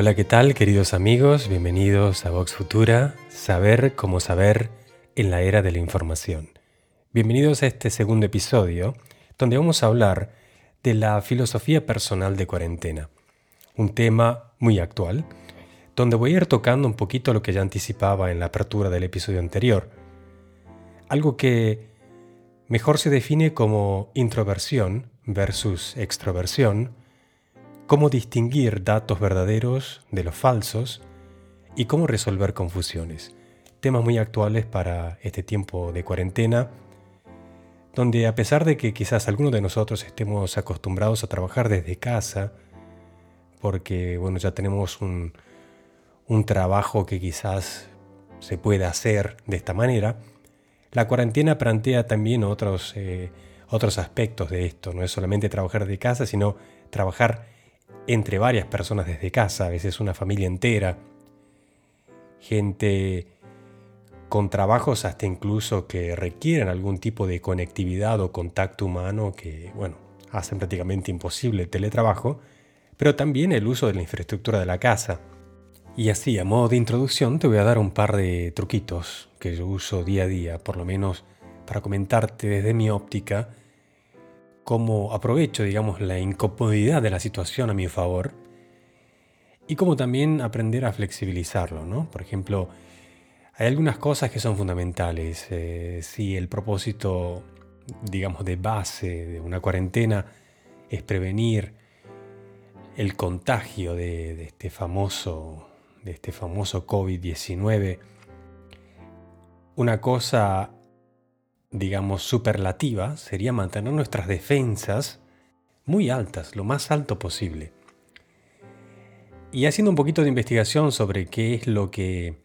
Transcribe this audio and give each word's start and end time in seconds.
Hola, 0.00 0.14
¿qué 0.14 0.24
tal 0.24 0.54
queridos 0.54 0.94
amigos? 0.94 1.46
Bienvenidos 1.46 2.24
a 2.24 2.30
Vox 2.30 2.54
Futura, 2.54 3.16
Saber 3.28 3.94
cómo 3.96 4.18
saber 4.18 4.70
en 5.14 5.30
la 5.30 5.42
era 5.42 5.60
de 5.60 5.72
la 5.72 5.78
información. 5.78 6.48
Bienvenidos 7.12 7.62
a 7.62 7.66
este 7.66 7.90
segundo 7.90 8.24
episodio, 8.24 8.94
donde 9.36 9.58
vamos 9.58 9.82
a 9.82 9.88
hablar 9.88 10.32
de 10.82 10.94
la 10.94 11.20
filosofía 11.20 11.84
personal 11.84 12.38
de 12.38 12.46
cuarentena, 12.46 13.10
un 13.76 13.90
tema 13.90 14.54
muy 14.58 14.78
actual, 14.78 15.26
donde 15.94 16.16
voy 16.16 16.32
a 16.32 16.36
ir 16.38 16.46
tocando 16.46 16.88
un 16.88 16.94
poquito 16.94 17.34
lo 17.34 17.42
que 17.42 17.52
ya 17.52 17.60
anticipaba 17.60 18.32
en 18.32 18.40
la 18.40 18.46
apertura 18.46 18.88
del 18.88 19.04
episodio 19.04 19.38
anterior, 19.38 19.90
algo 21.10 21.36
que 21.36 21.90
mejor 22.68 22.96
se 22.96 23.10
define 23.10 23.52
como 23.52 24.10
introversión 24.14 25.10
versus 25.26 25.94
extroversión, 25.98 26.94
cómo 27.90 28.08
distinguir 28.08 28.84
datos 28.84 29.18
verdaderos 29.18 30.02
de 30.12 30.22
los 30.22 30.36
falsos 30.36 31.02
y 31.74 31.86
cómo 31.86 32.06
resolver 32.06 32.54
confusiones. 32.54 33.34
Temas 33.80 34.04
muy 34.04 34.16
actuales 34.16 34.64
para 34.64 35.18
este 35.22 35.42
tiempo 35.42 35.90
de 35.90 36.04
cuarentena, 36.04 36.70
donde 37.92 38.28
a 38.28 38.36
pesar 38.36 38.64
de 38.64 38.76
que 38.76 38.94
quizás 38.94 39.26
algunos 39.26 39.50
de 39.50 39.60
nosotros 39.60 40.04
estemos 40.04 40.56
acostumbrados 40.56 41.24
a 41.24 41.26
trabajar 41.26 41.68
desde 41.68 41.96
casa, 41.96 42.52
porque 43.60 44.18
bueno, 44.18 44.38
ya 44.38 44.52
tenemos 44.52 45.00
un, 45.00 45.32
trabajo 46.46 47.06
que 47.06 47.18
quizás 47.18 47.88
se 48.38 48.56
pueda 48.56 48.88
hacer 48.88 49.36
de 49.48 49.56
esta 49.56 49.74
manera, 49.74 50.20
la 50.92 51.08
cuarentena 51.08 51.58
plantea 51.58 52.06
también 52.06 52.44
otros, 52.44 52.92
eh, 52.94 53.32
otros 53.68 53.98
aspectos 53.98 54.48
de 54.48 54.66
esto. 54.66 54.92
No 54.92 55.02
es 55.02 55.10
solamente 55.10 55.48
trabajar 55.48 55.86
de 55.86 55.98
casa, 55.98 56.24
sino 56.24 56.54
trabajar 56.90 57.58
entre 58.06 58.38
varias 58.38 58.66
personas 58.66 59.06
desde 59.06 59.30
casa, 59.30 59.66
a 59.66 59.70
veces 59.70 60.00
una 60.00 60.14
familia 60.14 60.46
entera, 60.46 60.98
gente 62.40 63.26
con 64.28 64.48
trabajos 64.48 65.04
hasta 65.04 65.26
incluso 65.26 65.86
que 65.86 66.14
requieren 66.16 66.68
algún 66.68 66.98
tipo 66.98 67.26
de 67.26 67.40
conectividad 67.40 68.20
o 68.20 68.32
contacto 68.32 68.86
humano 68.86 69.32
que, 69.36 69.72
bueno, 69.74 69.96
hacen 70.30 70.58
prácticamente 70.58 71.10
imposible 71.10 71.64
el 71.64 71.68
teletrabajo, 71.68 72.40
pero 72.96 73.16
también 73.16 73.52
el 73.52 73.66
uso 73.66 73.86
de 73.88 73.94
la 73.94 74.02
infraestructura 74.02 74.60
de 74.60 74.66
la 74.66 74.78
casa. 74.78 75.20
Y 75.96 76.10
así, 76.10 76.38
a 76.38 76.44
modo 76.44 76.68
de 76.68 76.76
introducción, 76.76 77.38
te 77.38 77.48
voy 77.48 77.58
a 77.58 77.64
dar 77.64 77.78
un 77.78 77.90
par 77.90 78.16
de 78.16 78.52
truquitos 78.52 79.28
que 79.38 79.56
yo 79.56 79.66
uso 79.66 80.04
día 80.04 80.24
a 80.24 80.26
día, 80.26 80.58
por 80.58 80.76
lo 80.76 80.84
menos 80.84 81.24
para 81.66 81.80
comentarte 81.80 82.46
desde 82.46 82.72
mi 82.72 82.88
óptica 82.88 83.50
cómo 84.70 85.12
aprovecho, 85.12 85.64
digamos, 85.64 86.00
la 86.00 86.20
incomodidad 86.20 87.02
de 87.02 87.10
la 87.10 87.18
situación 87.18 87.70
a 87.70 87.74
mi 87.74 87.88
favor 87.88 88.30
y 89.66 89.74
cómo 89.74 89.96
también 89.96 90.40
aprender 90.40 90.84
a 90.84 90.92
flexibilizarlo, 90.92 91.84
¿no? 91.84 92.08
Por 92.08 92.22
ejemplo, 92.22 92.68
hay 93.56 93.66
algunas 93.66 93.98
cosas 93.98 94.30
que 94.30 94.38
son 94.38 94.56
fundamentales. 94.56 95.48
Eh, 95.50 96.02
si 96.04 96.36
el 96.36 96.46
propósito, 96.46 97.42
digamos, 98.02 98.44
de 98.44 98.54
base 98.54 99.26
de 99.26 99.40
una 99.40 99.58
cuarentena 99.58 100.26
es 100.88 101.02
prevenir 101.02 101.74
el 102.96 103.16
contagio 103.16 103.96
de, 103.96 104.40
este 104.44 104.70
famoso, 104.70 105.68
de 106.04 106.12
este 106.12 106.30
famoso 106.30 106.86
COVID-19, 106.86 107.98
una 109.74 110.00
cosa 110.00 110.70
digamos, 111.70 112.22
superlativa 112.22 113.16
sería 113.16 113.52
mantener 113.52 113.92
nuestras 113.92 114.26
defensas 114.26 115.20
muy 115.86 116.10
altas, 116.10 116.56
lo 116.56 116.64
más 116.64 116.90
alto 116.90 117.18
posible. 117.18 117.72
Y 119.52 119.66
haciendo 119.66 119.90
un 119.90 119.96
poquito 119.96 120.22
de 120.22 120.28
investigación 120.28 120.92
sobre 120.92 121.26
qué 121.26 121.54
es 121.54 121.66
lo 121.66 121.90
que, 121.90 122.36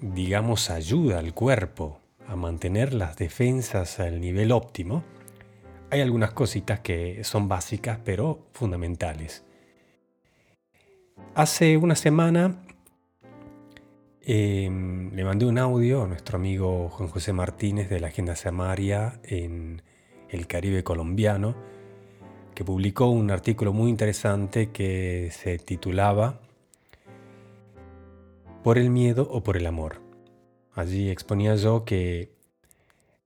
digamos, 0.00 0.70
ayuda 0.70 1.18
al 1.18 1.34
cuerpo 1.34 2.00
a 2.26 2.36
mantener 2.36 2.92
las 2.94 3.16
defensas 3.16 4.00
al 4.00 4.20
nivel 4.20 4.50
óptimo, 4.50 5.04
hay 5.90 6.00
algunas 6.00 6.32
cositas 6.32 6.80
que 6.80 7.22
son 7.22 7.46
básicas 7.46 8.00
pero 8.04 8.48
fundamentales. 8.52 9.44
Hace 11.36 11.76
una 11.76 11.94
semana 11.94 12.63
Em, 14.26 15.14
le 15.14 15.22
mandé 15.22 15.44
un 15.44 15.58
audio 15.58 16.04
a 16.04 16.06
nuestro 16.06 16.38
amigo 16.38 16.88
Juan 16.88 17.10
José 17.10 17.34
Martínez 17.34 17.90
de 17.90 18.00
la 18.00 18.06
Agenda 18.06 18.34
Samaria 18.34 19.20
en 19.22 19.82
el 20.30 20.46
Caribe 20.46 20.82
colombiano, 20.82 21.54
que 22.54 22.64
publicó 22.64 23.08
un 23.08 23.30
artículo 23.30 23.74
muy 23.74 23.90
interesante 23.90 24.70
que 24.70 25.28
se 25.30 25.58
titulaba 25.58 26.40
Por 28.62 28.78
el 28.78 28.88
miedo 28.88 29.28
o 29.30 29.42
por 29.42 29.58
el 29.58 29.66
amor. 29.66 30.00
Allí 30.72 31.10
exponía 31.10 31.56
yo 31.56 31.84
que 31.84 32.32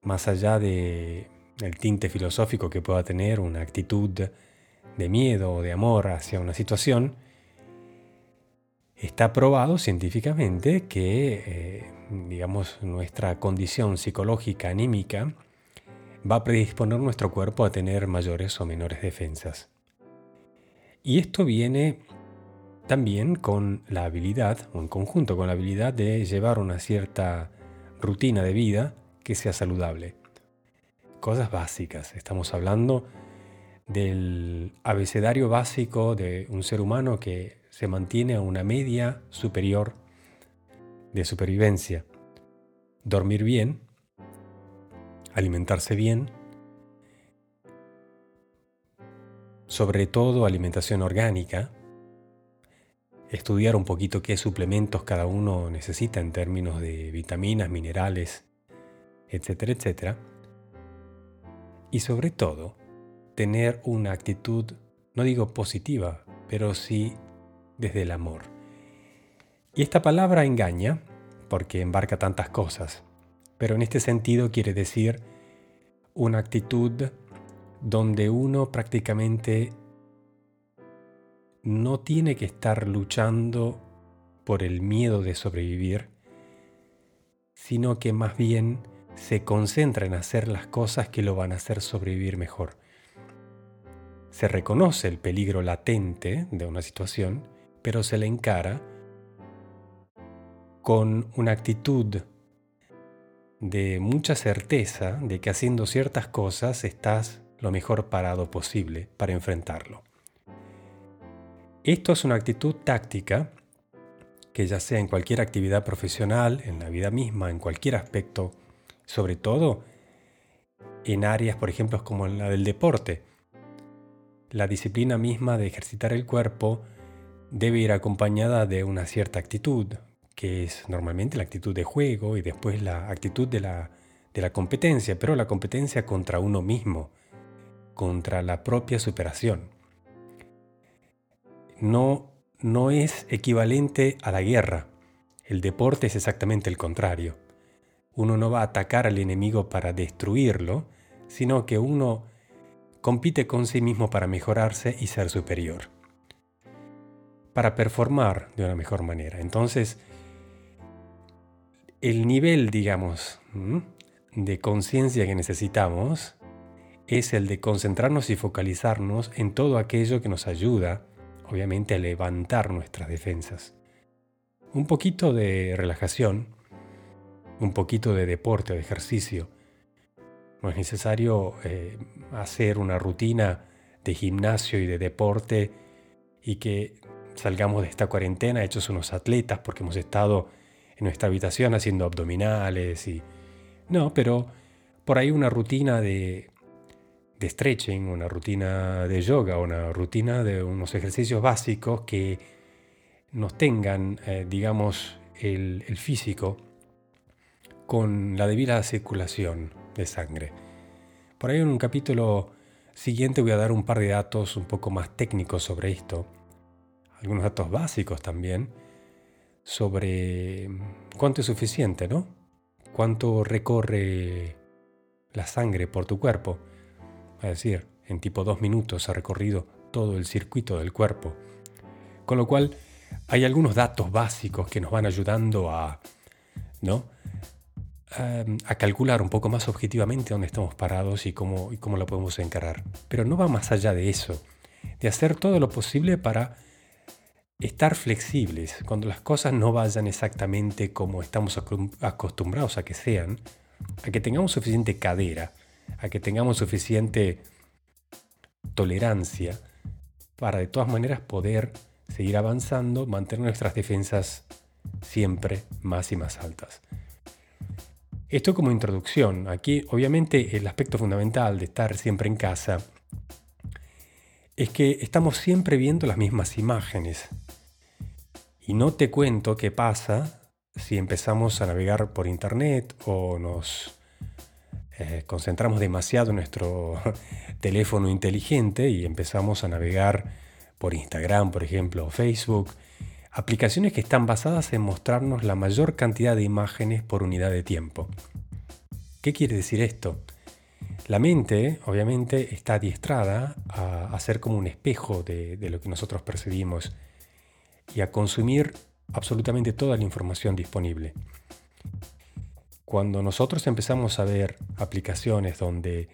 más 0.03 0.27
allá 0.27 0.59
de 0.59 1.29
el 1.63 1.79
tinte 1.79 2.09
filosófico 2.09 2.71
que 2.71 2.83
pueda 2.83 3.05
tener 3.05 3.39
una 3.39 3.61
actitud 3.61 4.11
de 4.11 5.09
miedo 5.09 5.53
o 5.53 5.63
de 5.63 5.71
amor 5.71 6.09
hacia 6.09 6.41
una 6.41 6.55
situación, 6.55 7.15
Está 9.01 9.33
probado 9.33 9.79
científicamente 9.79 10.89
que, 10.89 11.45
eh, 11.47 11.91
digamos, 12.29 12.79
nuestra 12.83 13.39
condición 13.39 13.97
psicológica 13.97 14.71
anímica 14.71 15.35
va 16.29 16.37
a 16.37 16.45
predisponer 16.45 16.99
nuestro 16.99 17.31
cuerpo 17.31 17.65
a 17.65 17.71
tener 17.71 18.09
mayores 18.09 18.61
o 18.61 18.67
menores 18.67 19.01
defensas. 19.01 19.71
Y 21.05 21.21
esto 21.21 21.45
viene 21.45 22.01
también 22.89 23.37
con 23.37 23.85
la 23.89 24.05
habilidad, 24.05 24.69
o 24.73 24.81
en 24.81 24.89
conjunto 24.89 25.37
con 25.37 25.47
la 25.47 25.53
habilidad 25.53 25.93
de 25.93 26.25
llevar 26.25 26.59
una 26.59 26.81
cierta 26.81 27.53
rutina 28.01 28.43
de 28.43 28.53
vida 28.53 28.95
que 29.23 29.37
sea 29.37 29.53
saludable. 29.53 30.17
Cosas 31.21 31.53
básicas. 31.53 32.17
Estamos 32.17 32.53
hablando 32.53 33.07
del 33.87 34.73
abecedario 34.83 35.49
básico 35.49 36.17
de 36.17 36.47
un 36.49 36.65
ser 36.65 36.81
humano 36.81 37.21
que 37.21 37.58
se 37.79 37.87
mantiene 37.87 38.35
a 38.35 38.41
una 38.41 38.65
media 38.65 39.23
superior 39.29 39.95
de 41.13 41.25
supervivencia. 41.25 42.05
Dormir 43.05 43.45
bien, 43.45 43.79
alimentarse 45.33 45.95
bien, 45.95 46.29
sobre 49.69 50.09
todo 50.09 50.45
alimentación 50.45 51.03
orgánica, 51.03 51.71
estudiar 53.31 53.77
un 53.77 53.85
poquito 53.85 54.23
qué 54.23 54.37
suplementos 54.37 55.05
cada 55.05 55.27
uno 55.27 55.71
necesita 55.71 56.19
en 56.19 56.33
términos 56.33 56.81
de 56.81 57.13
vitaminas, 57.13 57.71
minerales, 57.71 58.45
etcétera, 59.29 59.71
etcétera. 59.71 60.19
Y 61.93 62.01
sobre 62.01 62.33
todo, 62.33 62.75
tener 63.37 63.81
una 63.85 64.11
actitud, 64.11 64.65
no 65.15 65.23
digo 65.23 65.55
positiva, 65.55 66.25
pero 66.49 66.75
sí 66.75 67.15
desde 67.79 68.03
el 68.03 68.11
amor. 68.11 68.43
Y 69.75 69.83
esta 69.83 70.03
palabra 70.03 70.45
engaña 70.45 71.03
porque 71.49 71.81
embarca 71.81 72.19
tantas 72.19 72.51
cosas, 72.51 73.05
pero 73.57 73.75
en 73.75 73.83
este 73.83 74.01
sentido 74.01 74.51
quiere 74.51 74.75
decir 74.75 75.21
una 76.15 76.39
actitud 76.39 77.11
donde 77.81 78.29
uno 78.29 78.71
prácticamente 78.71 79.73
no 81.63 82.01
tiene 82.01 82.37
que 82.37 82.45
estar 82.45 82.89
luchando 82.89 83.81
por 84.45 84.63
el 84.63 84.81
miedo 84.81 85.23
de 85.23 85.35
sobrevivir, 85.35 86.09
sino 87.55 87.99
que 87.99 88.13
más 88.13 88.37
bien 88.37 88.79
se 89.15 89.45
concentra 89.45 90.07
en 90.07 90.15
hacer 90.15 90.49
las 90.49 90.67
cosas 90.67 91.09
que 91.09 91.23
lo 91.23 91.35
van 91.35 91.53
a 91.53 91.57
hacer 91.57 91.81
sobrevivir 91.81 92.37
mejor. 92.37 92.77
Se 94.31 94.49
reconoce 94.49 95.09
el 95.09 95.19
peligro 95.19 95.63
latente 95.63 96.47
de 96.51 96.67
una 96.67 96.83
situación, 96.83 97.45
pero 97.83 98.03
se 98.03 98.19
le 98.19 98.27
encara 98.27 98.81
con 100.83 101.31
una 101.37 101.53
actitud 101.53 102.23
de 103.61 103.99
mucha 104.01 104.35
certeza 104.35 105.19
de 105.21 105.41
que 105.41 105.51
haciendo 105.51 105.87
ciertas 105.87 106.29
cosas 106.29 106.85
estás 106.85 107.43
lo 107.59 107.71
mejor 107.71 108.07
parado 108.07 108.51
posible 108.51 109.09
para 109.17 109.33
enfrentarlo. 109.33 110.03
Esto 111.83 112.13
es 112.13 112.25
una 112.25 112.37
actitud 112.37 112.75
táctica 112.85 113.51
que 114.53 114.67
ya 114.67 114.81
sea 114.81 114.99
en 114.99 115.09
cualquier 115.09 115.41
actividad 115.41 115.85
profesional, 115.85 116.63
en 116.65 116.79
la 116.79 116.89
vida 116.89 117.11
misma, 117.11 117.51
en 117.51 117.59
cualquier 117.59 117.97
aspecto, 117.97 118.53
sobre 119.07 119.37
todo 119.37 119.85
en 121.05 121.25
áreas, 121.25 121.57
por 121.57 121.71
ejemplo, 121.71 122.03
como 122.05 122.27
la 122.27 122.51
del 122.51 122.65
deporte. 122.65 123.23
La 124.51 124.67
disciplina 124.67 125.19
misma 125.19 125.59
de 125.59 125.67
ejercitar 125.67 126.13
el 126.13 126.27
cuerpo 126.27 126.83
debe 127.51 127.79
ir 127.79 127.93
acompañada 127.93 128.67
de 128.67 128.85
una 128.85 129.07
cierta 129.07 129.39
actitud, 129.39 129.87
que 130.35 130.65
es 130.65 130.89
normalmente 130.89 131.37
la 131.37 131.43
actitud 131.43 131.75
de 131.75 131.85
juego 131.85 132.37
y 132.37 132.43
después 132.43 132.83
la 132.83 133.09
actitud 133.11 133.49
de 133.49 133.61
la, 133.61 133.91
competencia, 134.53 135.19
pero 135.19 135.35
la 135.35 135.49
competencia 135.49 136.07
contra 136.07 136.39
uno 136.39 136.63
mismo, 136.63 137.11
contra 137.95 138.43
la 138.43 138.63
propia 138.63 138.99
superación. 138.99 139.71
no, 141.81 142.31
no 142.61 142.91
es 142.91 143.27
equivalente 143.31 144.19
a 144.23 144.33
la 144.33 144.43
guerra. 144.43 144.87
El 145.45 145.61
deporte 145.61 146.09
es 146.09 146.17
exactamente 146.17 146.69
el 146.69 146.77
contrario. 146.77 147.37
Uno 148.15 148.37
no 148.37 148.51
va 148.51 148.61
a 148.61 148.65
atacar 148.65 149.07
al 149.07 149.19
enemigo 149.19 149.69
para 149.69 149.93
destruirlo, 149.93 150.87
sino 151.29 151.67
que 151.67 151.79
uno 151.79 152.25
compite 153.01 153.47
con 153.47 153.67
sí 153.67 153.81
mismo 153.81 154.11
para 154.11 154.27
mejorarse 154.27 154.97
y 154.99 155.07
ser 155.07 155.31
superior. 155.31 155.98
Para 157.53 157.75
performar 157.75 158.49
de 158.57 158.65
una 158.65 158.77
mejor 158.77 159.03
manera. 159.03 159.41
Entonces, 159.41 159.99
el 162.01 162.27
nivel, 162.27 162.71
digamos, 162.71 163.41
de 164.35 164.61
conciencia 164.61 165.27
que 165.27 165.35
necesitamos 165.35 166.37
es 167.09 167.33
el 167.33 167.47
de 167.49 167.59
concentrarnos 167.59 168.31
y 168.31 168.37
focalizarnos 168.37 169.33
en 169.35 169.53
todo 169.53 169.79
aquello 169.79 170.21
que 170.21 170.29
nos 170.29 170.47
ayuda, 170.47 171.03
obviamente, 171.49 171.95
a 171.95 171.99
levantar 171.99 172.71
nuestras 172.71 173.09
defensas. 173.09 173.75
Un 174.75 174.87
poquito 174.87 175.33
de 175.33 175.75
relajación, 175.77 176.49
un 177.61 177.73
poquito 177.73 178.15
de 178.15 178.27
deporte 178.27 178.73
o 178.73 178.77
de 178.77 178.83
ejercicio. 178.83 179.49
No 180.63 180.71
es 180.71 180.77
necesario 180.77 181.55
eh, 181.65 181.99
hacer 182.33 182.79
una 182.79 182.99
rutina 182.99 183.65
de 184.05 184.15
gimnasio 184.15 184.79
y 184.79 184.87
de 184.87 184.99
deporte 184.99 185.73
y 186.43 186.57
que 186.57 186.95
salgamos 187.39 187.83
de 187.83 187.89
esta 187.89 188.07
cuarentena 188.07 188.65
hechos 188.65 188.89
unos 188.89 189.13
atletas 189.13 189.61
porque 189.61 189.83
hemos 189.83 189.97
estado 189.97 190.49
en 190.97 191.05
nuestra 191.05 191.29
habitación 191.29 191.75
haciendo 191.75 192.05
abdominales 192.05 193.07
y... 193.09 193.23
No, 193.89 194.13
pero 194.13 194.47
por 195.05 195.19
ahí 195.19 195.31
una 195.31 195.49
rutina 195.49 196.01
de 196.01 196.51
de 197.39 197.49
stretching, 197.49 198.09
una 198.09 198.29
rutina 198.29 199.07
de 199.07 199.23
yoga, 199.23 199.59
una 199.59 199.93
rutina 199.93 200.43
de 200.43 200.63
unos 200.63 200.95
ejercicios 200.95 201.41
básicos 201.41 202.03
que 202.03 202.39
nos 203.33 203.57
tengan, 203.57 204.19
eh, 204.27 204.47
digamos, 204.49 205.19
el, 205.41 205.85
el 205.87 205.97
físico 205.97 206.57
con 207.87 208.37
la 208.37 208.47
debida 208.47 208.83
circulación 208.83 209.73
de 209.95 210.07
sangre. 210.07 210.53
Por 211.39 211.51
ahí 211.51 211.61
en 211.61 211.69
un 211.69 211.79
capítulo 211.79 212.51
siguiente 212.93 213.41
voy 213.41 213.53
a 213.53 213.57
dar 213.57 213.71
un 213.71 213.85
par 213.85 214.01
de 214.01 214.09
datos 214.09 214.57
un 214.57 214.65
poco 214.65 214.91
más 214.91 215.17
técnicos 215.17 215.63
sobre 215.63 215.93
esto, 215.93 216.27
algunos 217.21 217.43
datos 217.45 217.71
básicos 217.71 218.23
también, 218.23 218.71
sobre 219.63 220.69
cuánto 221.17 221.41
es 221.43 221.47
suficiente, 221.47 222.09
¿no? 222.09 222.27
Cuánto 222.93 223.45
recorre 223.45 224.57
la 225.33 225.47
sangre 225.47 225.87
por 225.87 226.07
tu 226.07 226.19
cuerpo 226.19 226.59
es 227.43 227.51
decir, 227.51 227.87
en 228.07 228.21
tipo 228.21 228.45
dos 228.45 228.61
minutos 228.61 229.09
ha 229.09 229.13
recorrido 229.13 229.67
todo 229.93 230.17
el 230.17 230.27
circuito 230.27 230.79
del 230.79 230.93
cuerpo. 230.93 231.35
Con 232.27 232.39
lo 232.39 232.47
cual, 232.47 232.77
hay 233.29 233.45
algunos 233.45 233.75
datos 233.75 234.11
básicos 234.11 234.69
que 234.69 234.81
nos 234.81 234.91
van 234.91 235.07
ayudando 235.07 235.71
a, 235.71 236.01
¿no? 236.81 237.05
a 238.11 238.75
calcular 238.77 239.21
un 239.23 239.29
poco 239.29 239.49
más 239.49 239.69
objetivamente 239.69 240.33
dónde 240.33 240.47
estamos 240.47 240.75
parados 240.75 241.27
y 241.27 241.33
cómo, 241.33 241.73
y 241.73 241.77
cómo 241.77 241.97
lo 241.97 242.07
podemos 242.07 242.39
encarar. 242.39 242.83
Pero 243.09 243.25
no 243.25 243.37
va 243.37 243.49
más 243.49 243.71
allá 243.71 243.95
de 243.95 244.09
eso, 244.09 244.43
de 244.99 245.09
hacer 245.09 245.37
todo 245.37 245.61
lo 245.61 245.69
posible 245.69 246.19
para 246.19 246.57
estar 247.59 247.95
flexibles 247.95 248.77
cuando 248.87 249.09
las 249.09 249.21
cosas 249.21 249.53
no 249.53 249.73
vayan 249.73 250.07
exactamente 250.07 250.93
como 250.93 251.23
estamos 251.23 251.59
acostumbrados 252.01 252.79
a 252.79 252.85
que 252.85 252.95
sean, 252.95 253.41
a 254.05 254.11
que 254.11 254.21
tengamos 254.21 254.53
suficiente 254.53 254.99
cadera 254.99 255.53
a 255.99 256.09
que 256.09 256.21
tengamos 256.21 256.59
suficiente 256.59 257.39
tolerancia 258.75 259.59
para 260.37 260.59
de 260.59 260.67
todas 260.67 260.89
maneras 260.89 261.21
poder 261.21 261.73
seguir 262.09 262.37
avanzando, 262.37 263.07
mantener 263.07 263.47
nuestras 263.47 263.75
defensas 263.75 264.45
siempre 265.03 265.63
más 265.83 266.13
y 266.13 266.17
más 266.17 266.39
altas. 266.39 266.81
Esto 268.29 268.55
como 268.55 268.71
introducción. 268.71 269.49
Aquí 269.49 269.85
obviamente 269.91 270.57
el 270.57 270.67
aspecto 270.67 270.99
fundamental 270.99 271.59
de 271.59 271.65
estar 271.65 271.97
siempre 271.97 272.29
en 272.29 272.37
casa 272.37 272.79
es 274.59 274.71
que 274.71 274.99
estamos 275.03 275.37
siempre 275.37 275.77
viendo 275.77 276.09
las 276.09 276.17
mismas 276.17 276.59
imágenes. 276.59 277.29
Y 278.61 278.75
no 278.75 278.93
te 278.93 279.09
cuento 279.09 279.57
qué 279.57 279.71
pasa 279.71 280.41
si 280.75 280.99
empezamos 280.99 281.61
a 281.61 281.67
navegar 281.67 282.13
por 282.13 282.27
internet 282.27 282.93
o 283.07 283.39
nos 283.39 283.97
eh, 284.99 285.23
concentramos 285.29 285.79
demasiado 285.79 286.31
en 286.31 286.37
nuestro 286.37 287.01
teléfono 287.61 288.09
inteligente 288.09 288.91
y 288.91 289.05
empezamos 289.05 289.63
a 289.63 289.69
navegar 289.69 290.35
por 290.79 290.93
Instagram, 290.93 291.53
por 291.53 291.63
ejemplo, 291.63 292.07
o 292.07 292.11
Facebook, 292.11 292.69
aplicaciones 293.31 293.93
que 293.93 294.01
están 294.01 294.27
basadas 294.27 294.73
en 294.73 294.81
mostrarnos 294.81 295.45
la 295.45 295.55
mayor 295.55 295.95
cantidad 295.95 296.35
de 296.35 296.43
imágenes 296.43 297.05
por 297.05 297.23
unidad 297.23 297.53
de 297.53 297.63
tiempo. 297.63 298.09
¿Qué 299.21 299.33
quiere 299.33 299.55
decir 299.55 299.81
esto? 299.81 300.21
La 301.07 301.19
mente, 301.19 301.81
obviamente, 301.87 302.55
está 302.55 302.75
adiestrada 302.75 303.57
a, 303.69 304.19
ser 304.21 304.41
como 304.41 304.59
un 304.59 304.67
espejo 304.67 305.23
de 305.23 305.69
lo 305.71 305.81
que 305.81 305.89
nosotros 305.89 306.23
percibimos 306.23 306.93
y 307.95 308.01
a 308.01 308.11
consumir 308.11 308.75
absolutamente 309.13 309.73
toda 309.73 309.97
la 309.97 310.03
información 310.03 310.57
disponible. 310.57 311.15
Cuando 312.85 313.23
nosotros 313.23 313.67
empezamos 313.67 314.19
a 314.19 314.25
ver 314.25 314.57
aplicaciones 314.77 315.59
donde 315.59 316.09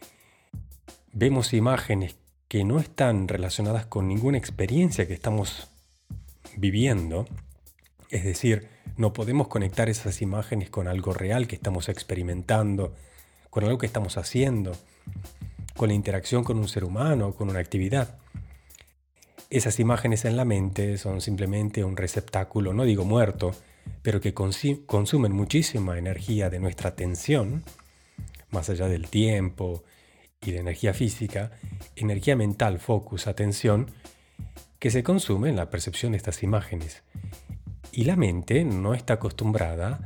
vemos 1.13 1.53
imágenes 1.53 2.17
que 2.49 2.65
no 2.65 2.79
están 2.79 3.29
relacionadas 3.29 3.87
con 3.87 4.09
ninguna 4.09 4.39
experiencia 4.39 5.07
que 5.07 5.15
estamos 5.15 5.69
viviendo, 6.57 7.27
es 8.11 8.25
decir, 8.25 8.69
no 8.97 9.13
podemos 9.13 9.49
conectar 9.49 9.89
esas 9.89 10.23
imágenes 10.23 10.71
con 10.71 10.89
algo 10.89 11.13
real 11.13 11.47
que 11.47 11.57
estamos 11.57 11.89
experimentando, 11.89 12.95
con 13.55 13.63
algo 13.63 13.79
que 13.79 13.87
estamos 13.87 14.19
haciendo, 14.19 14.73
con 15.77 15.87
la 15.87 15.95
interacción 15.95 16.43
con 16.43 16.59
un 16.59 16.67
ser 16.67 16.83
humano, 16.83 17.35
con 17.35 17.49
una 17.49 17.61
actividad. 17.61 18.19
Esas 19.49 19.79
imágenes 19.79 20.25
en 20.25 20.37
la 20.37 20.45
mente 20.45 20.99
son 20.99 21.21
simplemente 21.21 21.85
un 21.85 21.97
receptáculo, 21.97 22.73
no 22.73 22.83
digo 22.83 23.05
muerto, 23.05 23.55
pero 24.03 24.21
que 24.21 24.35
consumen 24.35 25.31
muchísima 25.31 25.97
energía 25.97 26.51
de 26.51 26.59
nuestra 26.59 26.89
atención, 26.89 27.63
más 28.51 28.71
allá 28.71 28.89
del 28.89 29.07
tiempo 29.07 29.85
y 30.41 30.51
de 30.51 30.59
energía 30.59 30.93
física, 30.93 31.53
energía 31.95 32.35
mental, 32.35 32.81
focus, 32.81 33.29
atención, 33.29 33.87
que 34.81 34.91
se 34.91 35.05
consume 35.05 35.51
en 35.51 35.55
la 35.55 35.71
percepción 35.71 36.11
de 36.11 36.19
estas 36.19 36.43
imágenes. 36.43 37.05
Y 37.93 38.03
la 38.03 38.17
mente 38.17 38.65
no 38.65 38.95
está 38.95 39.15
acostumbrada 39.15 40.05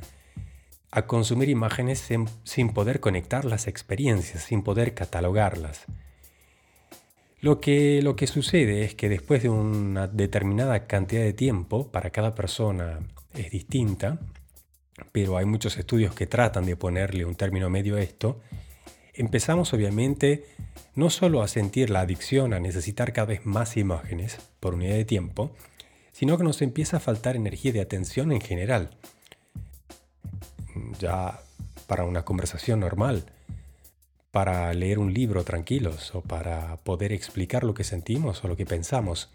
a 0.90 1.06
consumir 1.06 1.48
imágenes 1.48 1.98
sin, 2.44 2.70
poder 2.70 3.00
conectar 3.00 3.44
las 3.44 3.66
experiencias, 3.66 4.44
sin 4.44 4.62
poder 4.62 4.94
catalogarlas. 4.94 5.84
Lo 7.40 7.60
que, 7.60 8.02
lo 8.02 8.16
que 8.16 8.26
sucede 8.26 8.84
es 8.84 8.94
que 8.94 9.08
después 9.08 9.42
de 9.42 9.48
una 9.48 10.08
determinada 10.08 10.86
cantidad 10.86 11.22
de 11.22 11.32
tiempo 11.32 11.90
para 11.92 12.10
cada 12.10 12.34
persona 12.34 13.00
es 13.34 13.50
distinta, 13.50 14.18
pero 15.12 15.36
hay 15.36 15.44
muchos 15.44 15.76
estudios 15.76 16.14
que 16.14 16.26
tratan 16.26 16.66
de 16.66 16.76
ponerle 16.76 17.24
un 17.24 17.36
término 17.36 17.70
medio 17.70 17.96
a 17.96 18.00
esto, 18.00 18.40
empezamos 19.14 19.72
obviamente 19.72 20.46
no 20.94 21.10
solo 21.10 21.42
a 21.42 21.48
sentir 21.48 21.90
la 21.90 22.00
adicción 22.00 22.54
a 22.54 22.60
necesitar 22.60 23.12
cada 23.12 23.26
vez 23.26 23.46
más 23.46 23.76
imágenes 23.76 24.38
por 24.58 24.74
unidad 24.74 24.94
de 24.94 25.04
tiempo, 25.04 25.52
sino 26.12 26.36
que 26.36 26.44
nos 26.44 26.62
empieza 26.62 26.96
a 26.96 27.00
faltar 27.00 27.36
energía 27.36 27.72
de 27.72 27.80
atención 27.80 28.32
en 28.32 28.40
general. 28.40 28.90
Ya 30.98 31.40
para 31.86 32.04
una 32.04 32.24
conversación 32.24 32.80
normal, 32.80 33.24
para 34.30 34.72
leer 34.74 34.98
un 34.98 35.14
libro 35.14 35.44
tranquilos 35.44 36.14
o 36.14 36.20
para 36.20 36.76
poder 36.78 37.12
explicar 37.12 37.64
lo 37.64 37.74
que 37.74 37.84
sentimos 37.84 38.44
o 38.44 38.48
lo 38.48 38.56
que 38.56 38.66
pensamos, 38.66 39.30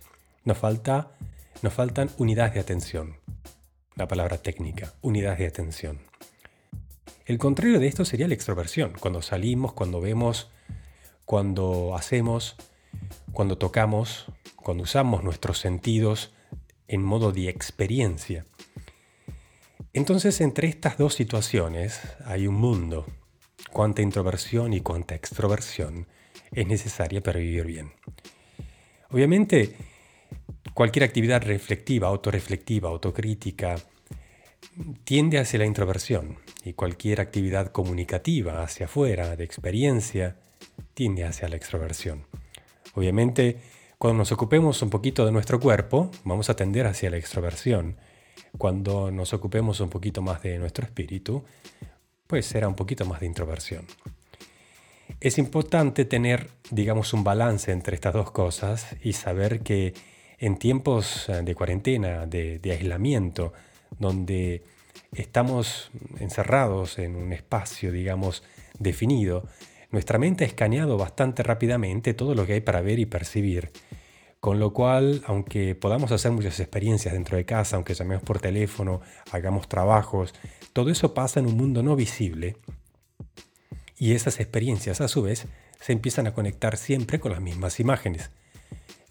nos, 0.46 0.58
falta, 0.58 1.12
nos 1.62 1.74
faltan 1.74 2.10
unidades 2.18 2.54
de 2.54 2.60
atención 2.60 3.18
la 3.96 4.08
palabra 4.08 4.38
técnica, 4.38 4.94
unidad 5.02 5.38
de 5.38 5.48
atención. 5.48 6.00
El 7.26 7.38
contrario 7.38 7.80
de 7.80 7.88
esto 7.88 8.06
sería 8.06 8.28
la 8.28 8.34
extroversión, 8.34 8.94
cuando 9.00 9.22
salimos, 9.22 9.74
cuando 9.74 10.02
vemos, 10.02 10.50
cuando 11.26 11.96
hacemos, 11.96 12.56
cuando 13.32 13.58
tocamos, 13.58 14.26
cuando 14.56 14.84
usamos 14.84 15.24
nuestros 15.24 15.60
sentidos 15.60 16.34
en 16.88 17.02
modo 17.02 17.32
de 17.32 17.50
experiencia. 17.50 18.46
Entonces 19.94 20.42
entre 20.42 20.68
estas 20.68 20.98
dos 20.98 21.14
situaciones 21.14 22.02
hay 22.26 22.48
un 22.48 22.56
mundo. 22.56 23.06
Cuánta 23.72 24.02
introversión 24.02 24.74
y 24.74 24.82
cuánta 24.82 25.16
extroversión 25.16 26.08
es 26.52 26.68
necesaria 26.68 27.22
para 27.22 27.40
vivir 27.40 27.66
bien. 27.66 27.94
Obviamente, 29.10 29.76
Cualquier 30.74 31.04
actividad 31.04 31.44
reflectiva, 31.44 32.08
autorreflectiva, 32.08 32.90
autocrítica, 32.90 33.76
tiende 35.04 35.38
hacia 35.38 35.60
la 35.60 35.68
introversión 35.68 36.40
y 36.64 36.74
cualquier 36.74 37.22
actividad 37.22 37.72
comunicativa 37.72 38.64
hacia 38.64 38.88
afuera, 38.88 39.36
de 39.36 39.44
experiencia, 39.44 40.38
tiende 40.96 41.26
hacia 41.26 41.48
la 41.48 41.58
extroversión. 41.58 42.26
Obviamente, 42.96 43.60
Cuando 44.00 44.18
nos 44.18 44.34
ocupemos 44.34 44.82
un 44.82 44.90
poquito 44.90 45.26
de 45.26 45.32
nuestro 45.32 45.62
cuerpo, 45.62 46.12
vamos 46.26 46.50
a 46.50 46.58
tender 46.58 46.88
hacia 46.88 47.10
la 47.10 47.16
extroversión. 47.16 47.96
Cuando 48.58 49.12
nos 49.12 49.34
ocupemos 49.34 49.80
un 49.80 49.90
poquito 49.90 50.22
más 50.22 50.42
de 50.44 50.58
nuestro 50.60 50.86
espíritu, 50.86 51.44
pues 52.28 52.46
será 52.46 52.68
un 52.68 52.76
poquito 52.76 53.06
más 53.06 53.20
de 53.20 53.26
introversión. 53.26 53.86
Es 55.20 55.38
importante 55.38 56.06
tener, 56.06 56.50
digamos, 56.70 57.14
un 57.14 57.24
balance 57.24 57.72
entre 57.72 57.96
estas 57.96 58.14
dos 58.14 58.32
cosas 58.32 58.96
y 59.04 59.14
saber 59.14 59.62
que 59.62 59.94
en 60.40 60.58
tiempos 60.58 61.30
eh, 61.30 61.42
de 61.44 61.56
cuarentena, 61.56 62.26
de, 62.26 62.60
de 62.60 62.72
aislamiento, 62.72 63.54
donde 64.00 64.64
estamos 65.14 65.92
encerrados 66.20 67.00
en 67.00 67.16
un 67.16 67.34
espacio, 67.34 67.92
digamos, 67.92 68.44
definido, 68.80 69.48
nuestra 69.92 70.18
mente 70.18 70.44
ha 70.44 70.48
escaneado 70.48 70.98
bastante 70.98 71.44
rápidamente 71.44 72.14
todo 72.14 72.34
lo 72.36 72.46
que 72.46 72.54
hay 72.54 72.62
para 72.62 72.82
ver 72.82 73.00
y 73.00 73.06
percibir. 73.06 73.72
Con 74.44 74.60
lo 74.60 74.74
cual, 74.74 75.24
aunque 75.26 75.74
podamos 75.74 76.12
hacer 76.12 76.34
muchas 76.34 76.60
experiencias 76.60 77.14
dentro 77.14 77.38
de 77.38 77.46
casa, 77.46 77.78
aunque 77.78 77.94
llamemos 77.94 78.26
por 78.26 78.42
teléfono, 78.42 79.00
hagamos 79.32 79.70
trabajos, 79.70 80.34
todo 80.74 80.90
eso 80.90 81.14
pasa 81.14 81.40
en 81.40 81.46
un 81.46 81.56
mundo 81.56 81.82
no 81.82 81.96
visible. 81.96 82.58
Y 83.98 84.12
esas 84.12 84.42
experiencias, 84.42 85.00
a 85.00 85.08
su 85.08 85.22
vez, 85.22 85.48
se 85.80 85.94
empiezan 85.94 86.28
a 86.28 86.34
conectar 86.34 86.76
siempre 86.76 87.22
con 87.22 87.32
las 87.32 87.40
mismas 87.40 87.80
imágenes. 87.80 88.32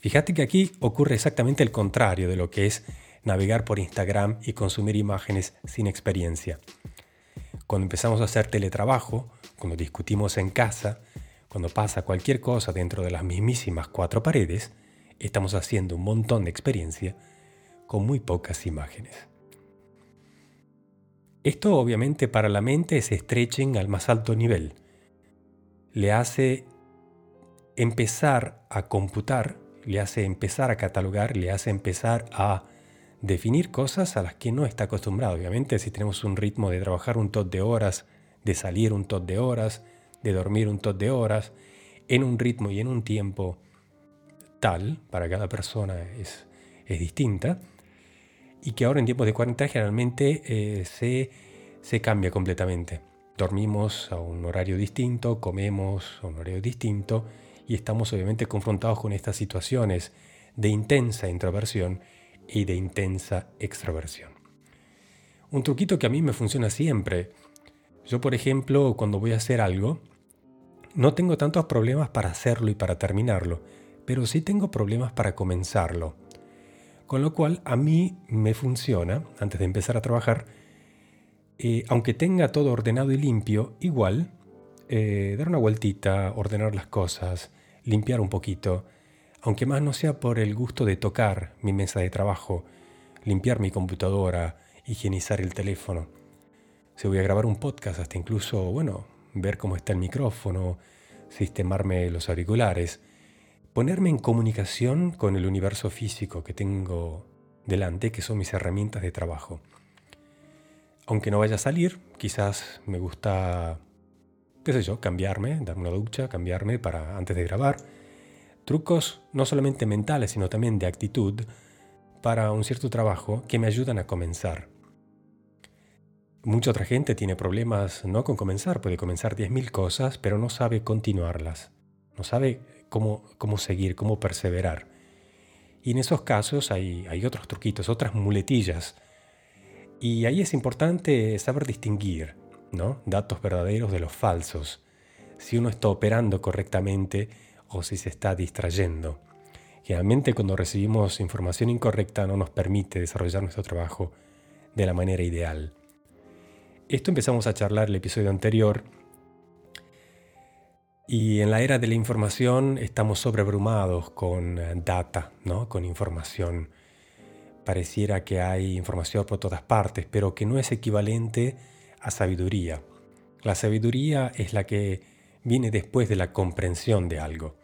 Fíjate 0.00 0.34
que 0.34 0.42
aquí 0.42 0.72
ocurre 0.80 1.14
exactamente 1.14 1.62
el 1.62 1.70
contrario 1.70 2.28
de 2.28 2.36
lo 2.36 2.50
que 2.50 2.66
es 2.66 2.84
navegar 3.24 3.64
por 3.64 3.78
Instagram 3.78 4.38
y 4.42 4.52
consumir 4.52 4.96
imágenes 4.96 5.54
sin 5.64 5.86
experiencia. 5.86 6.60
Cuando 7.66 7.86
empezamos 7.86 8.20
a 8.20 8.24
hacer 8.24 8.48
teletrabajo, 8.48 9.30
cuando 9.58 9.76
discutimos 9.76 10.36
en 10.36 10.50
casa, 10.50 11.00
cuando 11.48 11.70
pasa 11.70 12.02
cualquier 12.02 12.42
cosa 12.42 12.72
dentro 12.72 13.02
de 13.02 13.10
las 13.10 13.24
mismísimas 13.24 13.88
cuatro 13.88 14.22
paredes, 14.22 14.72
estamos 15.18 15.54
haciendo 15.54 15.96
un 15.96 16.02
montón 16.02 16.44
de 16.44 16.50
experiencia 16.50 17.16
con 17.86 18.06
muy 18.06 18.20
pocas 18.20 18.66
imágenes. 18.66 19.28
Esto 21.44 21.76
obviamente 21.76 22.28
para 22.28 22.48
la 22.48 22.60
mente 22.60 22.98
es 22.98 23.06
stretching 23.06 23.76
al 23.76 23.88
más 23.88 24.08
alto 24.08 24.36
nivel. 24.36 24.74
Le 25.92 26.12
hace 26.12 26.64
empezar 27.76 28.64
a 28.70 28.88
computar, 28.88 29.58
le 29.84 29.98
hace 30.00 30.24
empezar 30.24 30.70
a 30.70 30.76
catalogar, 30.76 31.36
le 31.36 31.50
hace 31.50 31.70
empezar 31.70 32.26
a 32.32 32.64
definir 33.22 33.70
cosas 33.70 34.16
a 34.16 34.22
las 34.22 34.34
que 34.34 34.52
no 34.52 34.66
está 34.66 34.84
acostumbrado. 34.84 35.34
Obviamente, 35.34 35.78
si 35.78 35.90
tenemos 35.90 36.22
un 36.24 36.36
ritmo 36.36 36.70
de 36.70 36.80
trabajar 36.80 37.18
un 37.18 37.30
tot 37.30 37.50
de 37.50 37.60
horas, 37.60 38.06
de 38.44 38.54
salir 38.54 38.92
un 38.92 39.04
tot 39.04 39.24
de 39.24 39.38
horas, 39.38 39.82
de 40.22 40.32
dormir 40.32 40.68
un 40.68 40.78
tot 40.78 40.98
de 40.98 41.10
horas, 41.10 41.52
en 42.08 42.24
un 42.24 42.38
ritmo 42.38 42.70
y 42.70 42.80
en 42.80 42.88
un 42.88 43.02
tiempo 43.02 43.58
tal, 44.62 45.00
para 45.10 45.28
cada 45.28 45.48
persona 45.48 46.00
es, 46.00 46.46
es 46.86 47.00
distinta, 47.00 47.58
y 48.62 48.72
que 48.72 48.84
ahora 48.84 49.00
en 49.00 49.06
tiempos 49.06 49.26
de 49.26 49.34
cuarentena 49.34 49.68
generalmente 49.68 50.40
eh, 50.46 50.84
se, 50.84 51.30
se 51.80 52.00
cambia 52.00 52.30
completamente. 52.30 53.00
Dormimos 53.36 54.12
a 54.12 54.20
un 54.20 54.44
horario 54.44 54.76
distinto, 54.76 55.40
comemos 55.40 56.20
a 56.22 56.28
un 56.28 56.38
horario 56.38 56.62
distinto, 56.62 57.24
y 57.66 57.74
estamos 57.74 58.12
obviamente 58.12 58.46
confrontados 58.46 59.00
con 59.00 59.12
estas 59.12 59.34
situaciones 59.34 60.12
de 60.54 60.68
intensa 60.68 61.28
introversión 61.28 61.98
y 62.46 62.64
de 62.64 62.76
intensa 62.76 63.48
extroversión. 63.58 64.30
Un 65.50 65.64
truquito 65.64 65.98
que 65.98 66.06
a 66.06 66.10
mí 66.10 66.22
me 66.22 66.32
funciona 66.32 66.70
siempre. 66.70 67.32
Yo, 68.06 68.20
por 68.20 68.32
ejemplo, 68.32 68.94
cuando 68.96 69.18
voy 69.18 69.32
a 69.32 69.38
hacer 69.38 69.60
algo, 69.60 69.98
no 70.94 71.14
tengo 71.14 71.36
tantos 71.36 71.64
problemas 71.64 72.10
para 72.10 72.30
hacerlo 72.30 72.70
y 72.70 72.76
para 72.76 72.96
terminarlo, 72.98 73.60
pero 74.06 74.26
sí 74.26 74.40
tengo 74.42 74.70
problemas 74.70 75.12
para 75.12 75.34
comenzarlo. 75.34 76.16
Con 77.06 77.22
lo 77.22 77.34
cual, 77.34 77.60
a 77.64 77.76
mí 77.76 78.18
me 78.28 78.54
funciona, 78.54 79.22
antes 79.38 79.58
de 79.58 79.66
empezar 79.66 79.96
a 79.96 80.02
trabajar, 80.02 80.46
eh, 81.58 81.84
aunque 81.88 82.14
tenga 82.14 82.48
todo 82.48 82.72
ordenado 82.72 83.12
y 83.12 83.18
limpio, 83.18 83.74
igual, 83.80 84.30
eh, 84.88 85.36
dar 85.38 85.48
una 85.48 85.58
vueltita, 85.58 86.32
ordenar 86.34 86.74
las 86.74 86.86
cosas, 86.86 87.50
limpiar 87.84 88.20
un 88.20 88.28
poquito, 88.28 88.84
aunque 89.42 89.66
más 89.66 89.82
no 89.82 89.92
sea 89.92 90.20
por 90.20 90.38
el 90.38 90.54
gusto 90.54 90.84
de 90.84 90.96
tocar 90.96 91.54
mi 91.62 91.72
mesa 91.72 92.00
de 92.00 92.10
trabajo, 92.10 92.64
limpiar 93.24 93.60
mi 93.60 93.70
computadora, 93.70 94.56
higienizar 94.86 95.40
el 95.40 95.54
teléfono. 95.54 96.08
Si 96.96 97.08
voy 97.08 97.18
a 97.18 97.22
grabar 97.22 97.46
un 97.46 97.56
podcast, 97.56 98.00
hasta 98.00 98.18
incluso, 98.18 98.62
bueno, 98.72 99.06
ver 99.34 99.58
cómo 99.58 99.76
está 99.76 99.92
el 99.92 99.98
micrófono, 99.98 100.78
sistemarme 101.28 102.10
los 102.10 102.28
auriculares, 102.28 103.00
ponerme 103.72 104.10
en 104.10 104.18
comunicación 104.18 105.12
con 105.12 105.36
el 105.36 105.46
universo 105.46 105.90
físico 105.90 106.44
que 106.44 106.54
tengo 106.54 107.26
delante, 107.66 108.12
que 108.12 108.22
son 108.22 108.38
mis 108.38 108.52
herramientas 108.52 109.02
de 109.02 109.12
trabajo. 109.12 109.60
Aunque 111.06 111.30
no 111.30 111.38
vaya 111.38 111.56
a 111.56 111.58
salir, 111.58 111.98
quizás 112.18 112.80
me 112.86 112.98
gusta, 112.98 113.78
qué 114.64 114.72
sé 114.72 114.82
yo, 114.82 115.00
cambiarme, 115.00 115.58
darme 115.62 115.88
una 115.88 115.98
ducha, 115.98 116.28
cambiarme 116.28 116.78
para 116.78 117.16
antes 117.16 117.36
de 117.36 117.44
grabar 117.44 117.76
Trucos 118.64 119.20
no 119.32 119.44
solamente 119.44 119.86
mentales, 119.86 120.30
sino 120.30 120.48
también 120.48 120.78
de 120.78 120.86
actitud 120.86 121.42
para 122.22 122.52
un 122.52 122.62
cierto 122.62 122.90
trabajo 122.90 123.42
que 123.48 123.58
me 123.58 123.66
ayudan 123.66 123.98
a 123.98 124.06
comenzar. 124.06 124.68
Mucha 126.44 126.70
otra 126.70 126.84
gente 126.84 127.14
tiene 127.14 127.34
problemas 127.34 128.04
no 128.04 128.22
con 128.22 128.36
comenzar, 128.36 128.80
puede 128.80 128.96
comenzar 128.96 129.36
10.000 129.36 129.70
cosas, 129.70 130.18
pero 130.18 130.38
no 130.38 130.48
sabe 130.48 130.82
continuarlas, 130.82 131.72
no 132.16 132.22
sabe 132.22 132.60
cómo, 132.92 133.58
seguir, 133.58 133.96
cómo 133.96 134.20
perseverar. 134.20 134.86
Y 135.82 135.92
en 135.92 135.98
esos 135.98 136.22
casos 136.22 136.70
hay, 136.70 137.06
hay 137.08 137.24
otros 137.24 137.48
truquitos, 137.48 137.88
otras 137.88 138.14
muletillas. 138.14 138.96
Y 139.98 140.26
ahí 140.26 140.42
es 140.42 140.52
importante 140.52 141.38
saber 141.38 141.66
distinguir 141.66 142.36
¿no? 142.70 143.00
datos 143.06 143.40
verdaderos 143.40 143.90
de 143.90 144.00
los 144.00 144.12
falsos. 144.12 144.82
Si 145.38 145.56
uno 145.56 145.70
está 145.70 145.88
operando 145.88 146.40
correctamente, 146.40 147.30
o 147.68 147.82
si 147.82 147.96
se 147.96 148.10
está 148.10 148.34
distrayendo. 148.34 149.18
Generalmente 149.82 150.34
cuando 150.34 150.56
recibimos 150.56 151.20
información 151.20 151.70
incorrecta 151.70 152.26
no 152.26 152.36
nos 152.36 152.50
permite 152.50 153.00
desarrollar 153.00 153.42
nuestro 153.42 153.62
trabajo 153.62 154.12
de 154.74 154.86
la 154.86 154.92
manera 154.92 155.22
ideal. 155.22 155.72
Esto 156.88 157.10
empezamos 157.10 157.46
a 157.46 157.54
charlar 157.54 157.88
el 157.88 157.96
episodio 157.96 158.28
anterior 158.28 158.84
y 161.06 161.40
en 161.40 161.50
la 161.50 161.62
era 161.62 161.78
de 161.78 161.86
la 161.86 161.94
información 161.94 162.78
estamos 162.78 163.18
sobrebrumados 163.18 164.10
con 164.10 164.58
eh, 164.58 164.72
data, 164.76 165.32
¿no? 165.44 165.68
con 165.68 165.84
información. 165.84 166.70
Pareciera 167.64 168.24
que 168.24 168.40
hay 168.40 168.76
información 168.76 169.24
por 169.24 169.38
todas 169.38 169.62
partes, 169.62 170.06
pero 170.10 170.34
que 170.34 170.46
no 170.46 170.58
es 170.58 170.72
equivalente 170.72 171.56
a 172.00 172.10
sabiduría. 172.10 172.82
La 173.42 173.54
sabiduría 173.54 174.32
es 174.34 174.52
la 174.52 174.64
que 174.64 175.00
viene 175.44 175.70
después 175.70 176.08
de 176.08 176.16
la 176.16 176.32
comprensión 176.32 177.08
de 177.08 177.18
algo 177.18 177.56